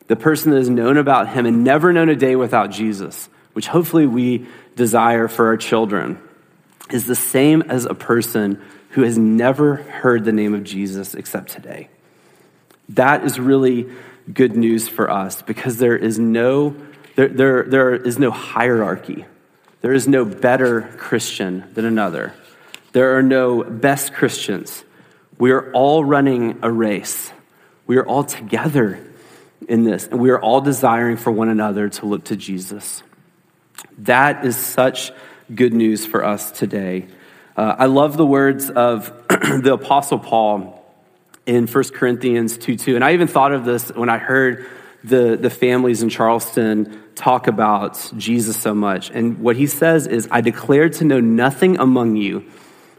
the 0.10 0.16
person 0.16 0.52
that 0.52 0.58
has 0.58 0.70
known 0.70 0.98
about 0.98 1.30
him 1.30 1.46
and 1.46 1.64
never 1.64 1.94
known 1.94 2.10
a 2.10 2.16
day 2.16 2.36
without 2.36 2.72
Jesus, 2.72 3.30
which 3.54 3.68
hopefully 3.68 4.08
we 4.08 4.48
desire 4.76 5.28
for 5.28 5.46
our 5.46 5.56
children, 5.56 6.20
is 6.92 7.06
the 7.06 7.16
same 7.16 7.62
as 7.62 7.86
a 7.86 7.94
person 7.94 8.60
who 8.90 9.04
has 9.04 9.20
never 9.20 9.76
heard 9.76 10.26
the 10.26 10.32
name 10.32 10.56
of 10.56 10.64
Jesus 10.64 11.14
except 11.14 11.52
today. 11.52 11.90
That 12.90 13.24
is 13.24 13.40
really 13.40 13.88
good 14.34 14.58
news 14.58 14.88
for 14.88 15.12
us 15.12 15.44
because 15.44 15.78
there 15.78 15.96
is 15.96 16.18
no, 16.18 16.76
there, 17.16 17.28
there, 17.28 17.64
there 17.64 17.94
is 17.94 18.18
no 18.18 18.32
hierarchy. 18.32 19.26
There 19.82 19.94
is 19.94 20.08
no 20.08 20.26
better 20.26 20.92
Christian 20.98 21.66
than 21.76 21.86
another. 21.86 22.34
There 22.94 23.16
are 23.16 23.22
no 23.22 23.64
best 23.64 24.14
Christians. 24.16 24.84
We 25.38 25.52
are 25.52 25.72
all 25.72 26.04
running 26.04 26.58
a 26.64 26.72
race. 26.72 27.32
We 27.86 27.98
are 27.98 28.08
all 28.08 28.24
together 28.24 29.06
in 29.68 29.84
this, 29.84 30.08
and 30.08 30.20
we 30.20 30.30
are 30.30 30.40
all 30.40 30.62
desiring 30.62 31.18
for 31.18 31.32
one 31.32 31.50
another 31.50 31.90
to 31.90 32.06
look 32.06 32.26
to 32.26 32.36
Jesus. 32.36 33.04
That 34.00 34.46
is 34.46 34.56
such 34.56 35.12
good 35.54 35.74
news 35.74 36.06
for 36.06 36.24
us 36.24 36.52
today. 36.52 37.08
Uh, 37.56 37.76
I 37.78 37.86
love 37.88 38.16
the 38.18 38.26
words 38.26 38.70
of 38.70 39.12
the 39.28 39.74
Apostle 39.74 40.20
Paul 40.20 40.76
in 41.46 41.68
1 41.68 41.84
Corinthians 41.90 42.58
2 42.58 42.78
2. 42.78 42.96
And 42.96 43.04
I 43.04 43.14
even 43.14 43.28
thought 43.28 43.52
of 43.52 43.66
this 43.66 43.90
when 43.90 44.10
I 44.10 44.18
heard 44.18 44.68
the, 45.04 45.38
the 45.40 45.50
families 45.50 46.04
in 46.04 46.10
Charleston 46.10 47.04
talk 47.16 47.48
about 47.48 48.12
Jesus 48.16 48.58
so 48.58 48.74
much. 48.74 49.10
And 49.12 49.40
what 49.40 49.56
he 49.56 49.68
says 49.68 50.08
is, 50.08 50.28
I 50.32 50.42
declare 50.42 50.90
to 50.90 51.04
know 51.04 51.20
nothing 51.20 51.80
among 51.80 52.16
you 52.16 52.46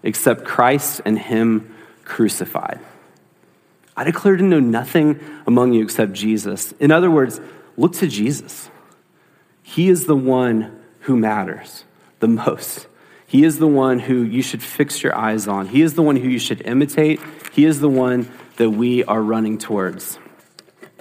except 0.02 0.44
Christ 0.44 1.00
and 1.04 1.18
him 1.18 1.74
crucified. 2.04 2.80
I 4.00 4.04
declare 4.04 4.34
to 4.34 4.42
know 4.42 4.60
nothing 4.60 5.20
among 5.46 5.74
you 5.74 5.82
except 5.84 6.14
Jesus. 6.14 6.72
In 6.80 6.90
other 6.90 7.10
words, 7.10 7.38
look 7.76 7.92
to 7.96 8.06
Jesus. 8.06 8.70
He 9.62 9.90
is 9.90 10.06
the 10.06 10.16
one 10.16 10.80
who 11.00 11.18
matters 11.18 11.84
the 12.20 12.26
most. 12.26 12.86
He 13.26 13.44
is 13.44 13.58
the 13.58 13.66
one 13.66 13.98
who 13.98 14.22
you 14.22 14.40
should 14.40 14.62
fix 14.62 15.02
your 15.02 15.14
eyes 15.14 15.46
on. 15.46 15.66
He 15.66 15.82
is 15.82 15.96
the 15.96 16.02
one 16.02 16.16
who 16.16 16.30
you 16.30 16.38
should 16.38 16.62
imitate. 16.62 17.20
He 17.52 17.66
is 17.66 17.80
the 17.80 17.90
one 17.90 18.26
that 18.56 18.70
we 18.70 19.04
are 19.04 19.20
running 19.20 19.58
towards. 19.58 20.18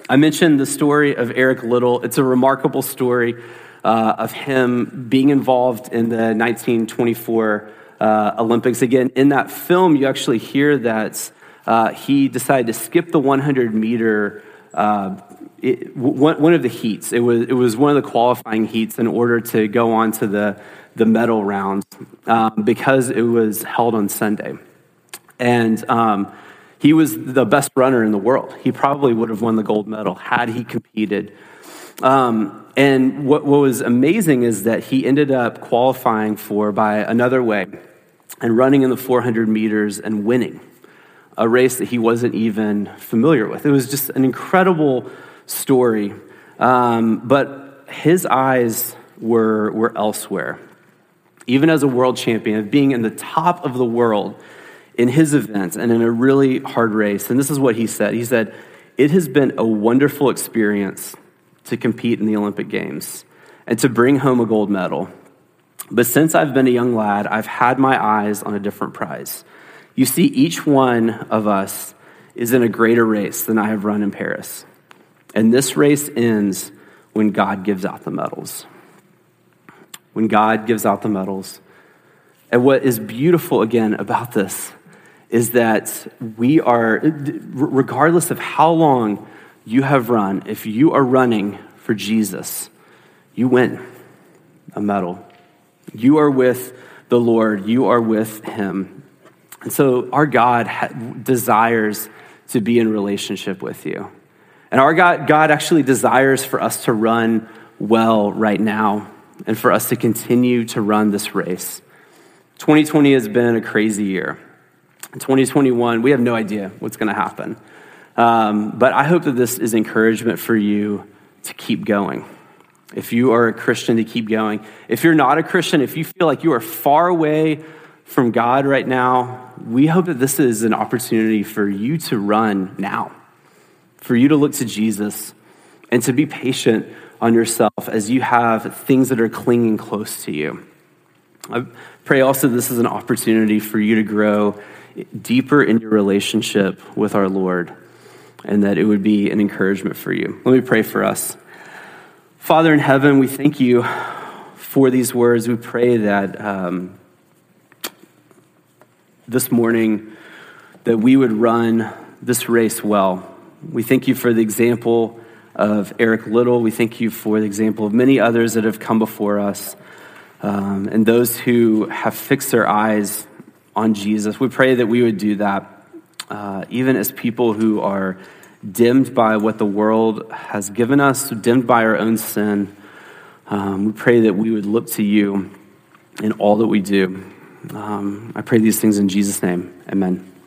I 0.06 0.16
mentioned 0.16 0.60
the 0.60 0.66
story 0.66 1.14
of 1.14 1.30
Eric 1.34 1.62
Liddell. 1.62 2.02
It's 2.02 2.18
a 2.18 2.22
remarkable 2.22 2.82
story 2.82 3.42
uh, 3.82 4.14
of 4.18 4.32
him 4.32 5.06
being 5.08 5.30
involved 5.30 5.90
in 5.90 6.10
the 6.10 6.34
1924 6.34 7.70
uh, 7.98 8.34
Olympics. 8.38 8.82
Again, 8.82 9.10
in 9.16 9.30
that 9.30 9.50
film, 9.50 9.96
you 9.96 10.06
actually 10.06 10.36
hear 10.36 10.76
that 10.76 11.32
uh, 11.66 11.92
he 11.92 12.28
decided 12.28 12.66
to 12.66 12.72
skip 12.72 13.12
the 13.12 13.18
100 13.18 13.74
meter. 13.74 14.42
Uh, 14.72 15.20
it, 15.60 15.96
one, 15.96 16.40
one 16.40 16.54
of 16.54 16.62
the 16.62 16.68
heats. 16.68 17.12
It 17.12 17.20
was, 17.20 17.42
it 17.42 17.52
was 17.52 17.76
one 17.76 17.96
of 17.96 18.02
the 18.02 18.08
qualifying 18.08 18.66
heats 18.66 18.98
in 18.98 19.06
order 19.06 19.40
to 19.40 19.68
go 19.68 19.92
on 19.92 20.12
to 20.12 20.26
the, 20.26 20.60
the 20.96 21.06
medal 21.06 21.44
rounds 21.44 21.84
um, 22.26 22.62
because 22.64 23.10
it 23.10 23.22
was 23.22 23.62
held 23.62 23.94
on 23.94 24.08
Sunday. 24.08 24.54
And 25.38 25.88
um, 25.90 26.32
he 26.78 26.92
was 26.92 27.16
the 27.16 27.44
best 27.44 27.72
runner 27.74 28.02
in 28.04 28.12
the 28.12 28.18
world. 28.18 28.54
He 28.62 28.72
probably 28.72 29.12
would 29.12 29.28
have 29.28 29.42
won 29.42 29.56
the 29.56 29.62
gold 29.62 29.86
medal 29.86 30.14
had 30.14 30.48
he 30.48 30.64
competed. 30.64 31.36
Um, 32.02 32.66
and 32.76 33.26
what, 33.26 33.44
what 33.44 33.58
was 33.58 33.80
amazing 33.80 34.44
is 34.44 34.62
that 34.62 34.84
he 34.84 35.04
ended 35.04 35.30
up 35.30 35.60
qualifying 35.60 36.36
for 36.36 36.72
by 36.72 36.98
another 36.98 37.42
way 37.42 37.66
and 38.40 38.56
running 38.56 38.82
in 38.82 38.90
the 38.90 38.96
400 38.96 39.48
meters 39.48 39.98
and 39.98 40.24
winning 40.24 40.60
a 41.40 41.48
race 41.48 41.78
that 41.78 41.88
he 41.88 41.98
wasn't 41.98 42.34
even 42.34 42.86
familiar 42.98 43.48
with. 43.48 43.64
It 43.64 43.70
was 43.70 43.88
just 43.88 44.10
an 44.10 44.24
incredible 44.24 45.10
story. 45.46 46.12
Um, 46.58 47.26
but 47.26 47.86
his 47.88 48.26
eyes 48.26 48.94
were, 49.18 49.72
were 49.72 49.96
elsewhere. 49.96 50.58
Even 51.46 51.70
as 51.70 51.82
a 51.82 51.88
world 51.88 52.18
champion, 52.18 52.60
of 52.60 52.70
being 52.70 52.90
in 52.90 53.00
the 53.00 53.10
top 53.10 53.64
of 53.64 53.74
the 53.74 53.84
world, 53.84 54.40
in 54.98 55.08
his 55.08 55.32
events 55.32 55.76
and 55.76 55.90
in 55.90 56.02
a 56.02 56.10
really 56.10 56.58
hard 56.58 56.92
race. 56.92 57.30
And 57.30 57.40
this 57.40 57.50
is 57.50 57.58
what 57.58 57.74
he 57.74 57.86
said 57.86 58.12
He 58.12 58.24
said, 58.24 58.54
It 58.98 59.10
has 59.12 59.28
been 59.28 59.54
a 59.56 59.64
wonderful 59.64 60.28
experience 60.28 61.16
to 61.64 61.78
compete 61.78 62.20
in 62.20 62.26
the 62.26 62.36
Olympic 62.36 62.68
Games 62.68 63.24
and 63.66 63.78
to 63.78 63.88
bring 63.88 64.18
home 64.18 64.40
a 64.40 64.46
gold 64.46 64.68
medal. 64.68 65.08
But 65.90 66.04
since 66.04 66.34
I've 66.34 66.52
been 66.52 66.66
a 66.66 66.70
young 66.70 66.94
lad, 66.94 67.26
I've 67.26 67.46
had 67.46 67.78
my 67.78 68.02
eyes 68.02 68.42
on 68.42 68.54
a 68.54 68.60
different 68.60 68.92
prize. 68.92 69.42
You 69.94 70.06
see, 70.06 70.24
each 70.24 70.66
one 70.66 71.10
of 71.10 71.46
us 71.46 71.94
is 72.34 72.52
in 72.52 72.62
a 72.62 72.68
greater 72.68 73.04
race 73.04 73.44
than 73.44 73.58
I 73.58 73.68
have 73.68 73.84
run 73.84 74.02
in 74.02 74.10
Paris. 74.10 74.64
And 75.34 75.52
this 75.52 75.76
race 75.76 76.08
ends 76.16 76.72
when 77.12 77.30
God 77.30 77.64
gives 77.64 77.84
out 77.84 78.04
the 78.04 78.10
medals. 78.10 78.66
When 80.12 80.28
God 80.28 80.66
gives 80.66 80.86
out 80.86 81.02
the 81.02 81.08
medals. 81.08 81.60
And 82.50 82.64
what 82.64 82.82
is 82.82 82.98
beautiful 82.98 83.62
again 83.62 83.94
about 83.94 84.32
this 84.32 84.72
is 85.28 85.52
that 85.52 86.12
we 86.36 86.60
are, 86.60 87.00
regardless 87.02 88.30
of 88.30 88.38
how 88.38 88.72
long 88.72 89.28
you 89.64 89.82
have 89.82 90.10
run, 90.10 90.42
if 90.46 90.66
you 90.66 90.92
are 90.92 91.04
running 91.04 91.58
for 91.76 91.94
Jesus, 91.94 92.68
you 93.34 93.46
win 93.46 93.84
a 94.72 94.80
medal. 94.80 95.24
You 95.94 96.18
are 96.18 96.30
with 96.30 96.76
the 97.08 97.20
Lord, 97.20 97.66
you 97.66 97.86
are 97.86 98.00
with 98.00 98.44
Him. 98.44 99.04
And 99.62 99.72
so 99.72 100.10
our 100.10 100.26
God 100.26 101.24
desires 101.24 102.08
to 102.48 102.60
be 102.60 102.78
in 102.78 102.90
relationship 102.90 103.62
with 103.62 103.86
you. 103.86 104.10
And 104.70 104.80
our 104.80 104.94
God, 104.94 105.26
God 105.26 105.50
actually 105.50 105.82
desires 105.82 106.44
for 106.44 106.62
us 106.62 106.84
to 106.84 106.92
run 106.92 107.48
well 107.78 108.32
right 108.32 108.60
now 108.60 109.10
and 109.46 109.58
for 109.58 109.72
us 109.72 109.88
to 109.88 109.96
continue 109.96 110.64
to 110.66 110.80
run 110.80 111.10
this 111.10 111.34
race. 111.34 111.82
2020 112.58 113.12
has 113.14 113.28
been 113.28 113.56
a 113.56 113.60
crazy 113.60 114.04
year. 114.04 114.38
2021, 115.14 116.02
we 116.02 116.12
have 116.12 116.20
no 116.20 116.34
idea 116.34 116.70
what's 116.78 116.96
going 116.96 117.08
to 117.08 117.14
happen. 117.14 117.56
Um, 118.16 118.78
but 118.78 118.92
I 118.92 119.04
hope 119.04 119.24
that 119.24 119.32
this 119.32 119.58
is 119.58 119.74
encouragement 119.74 120.38
for 120.38 120.54
you 120.54 121.06
to 121.44 121.54
keep 121.54 121.84
going. 121.84 122.24
If 122.94 123.12
you 123.12 123.32
are 123.32 123.48
a 123.48 123.52
Christian, 123.52 123.96
to 123.96 124.04
keep 124.04 124.28
going. 124.28 124.64
If 124.88 125.04
you're 125.04 125.14
not 125.14 125.38
a 125.38 125.42
Christian, 125.42 125.80
if 125.80 125.96
you 125.96 126.04
feel 126.04 126.26
like 126.26 126.44
you 126.44 126.52
are 126.52 126.60
far 126.60 127.08
away 127.08 127.64
from 128.10 128.32
God 128.32 128.66
right 128.66 128.86
now, 128.86 129.52
we 129.64 129.86
hope 129.86 130.06
that 130.06 130.18
this 130.18 130.40
is 130.40 130.64
an 130.64 130.74
opportunity 130.74 131.44
for 131.44 131.68
you 131.68 131.96
to 131.96 132.18
run 132.18 132.74
now, 132.76 133.12
for 133.98 134.16
you 134.16 134.26
to 134.28 134.36
look 134.36 134.52
to 134.54 134.64
Jesus 134.64 135.32
and 135.92 136.02
to 136.02 136.12
be 136.12 136.26
patient 136.26 136.88
on 137.20 137.34
yourself 137.34 137.88
as 137.88 138.10
you 138.10 138.20
have 138.20 138.76
things 138.78 139.10
that 139.10 139.20
are 139.20 139.28
clinging 139.28 139.76
close 139.76 140.24
to 140.24 140.32
you. 140.32 140.66
I 141.48 141.66
pray 142.04 142.20
also 142.20 142.48
this 142.48 142.72
is 142.72 142.80
an 142.80 142.86
opportunity 142.88 143.60
for 143.60 143.78
you 143.78 143.94
to 143.94 144.02
grow 144.02 144.60
deeper 145.22 145.62
in 145.62 145.78
your 145.78 145.90
relationship 145.90 146.96
with 146.96 147.14
our 147.14 147.28
Lord 147.28 147.72
and 148.44 148.64
that 148.64 148.76
it 148.76 148.84
would 148.84 149.04
be 149.04 149.30
an 149.30 149.40
encouragement 149.40 149.96
for 149.96 150.12
you. 150.12 150.40
Let 150.44 150.52
me 150.52 150.62
pray 150.62 150.82
for 150.82 151.04
us. 151.04 151.36
Father 152.38 152.74
in 152.74 152.80
heaven, 152.80 153.20
we 153.20 153.28
thank 153.28 153.60
you 153.60 153.84
for 154.56 154.90
these 154.90 155.14
words. 155.14 155.46
We 155.46 155.54
pray 155.54 155.98
that 155.98 156.40
um, 156.40 156.98
this 159.30 159.52
morning 159.52 160.16
that 160.82 160.98
we 160.98 161.16
would 161.16 161.30
run 161.30 161.88
this 162.20 162.48
race 162.48 162.82
well. 162.82 163.32
We 163.70 163.84
thank 163.84 164.08
you 164.08 164.16
for 164.16 164.34
the 164.34 164.42
example 164.42 165.20
of 165.54 165.92
Eric 166.00 166.26
Liddell. 166.26 166.60
We 166.60 166.72
thank 166.72 167.00
you 167.00 167.10
for 167.10 167.38
the 167.38 167.46
example 167.46 167.86
of 167.86 167.92
many 167.92 168.18
others 168.18 168.54
that 168.54 168.64
have 168.64 168.80
come 168.80 168.98
before 168.98 169.38
us 169.38 169.76
um, 170.42 170.88
and 170.88 171.06
those 171.06 171.38
who 171.38 171.86
have 171.86 172.16
fixed 172.16 172.50
their 172.50 172.68
eyes 172.68 173.24
on 173.76 173.94
Jesus. 173.94 174.40
We 174.40 174.48
pray 174.48 174.74
that 174.74 174.88
we 174.88 175.00
would 175.02 175.18
do 175.18 175.36
that, 175.36 175.84
uh, 176.28 176.64
even 176.68 176.96
as 176.96 177.12
people 177.12 177.52
who 177.52 177.80
are 177.82 178.18
dimmed 178.68 179.14
by 179.14 179.36
what 179.36 179.58
the 179.58 179.66
world 179.66 180.28
has 180.32 180.70
given 180.70 180.98
us, 180.98 181.30
dimmed 181.30 181.68
by 181.68 181.84
our 181.84 181.96
own 181.96 182.18
sin. 182.18 182.76
Um, 183.46 183.84
we 183.84 183.92
pray 183.92 184.20
that 184.22 184.34
we 184.34 184.50
would 184.50 184.66
look 184.66 184.88
to 184.92 185.04
you 185.04 185.52
in 186.20 186.32
all 186.32 186.56
that 186.56 186.66
we 186.66 186.80
do. 186.80 187.29
Um, 187.74 188.32
I 188.34 188.42
pray 188.42 188.58
these 188.58 188.80
things 188.80 188.98
in 188.98 189.08
Jesus' 189.08 189.42
name. 189.42 189.72
Amen. 189.90 190.39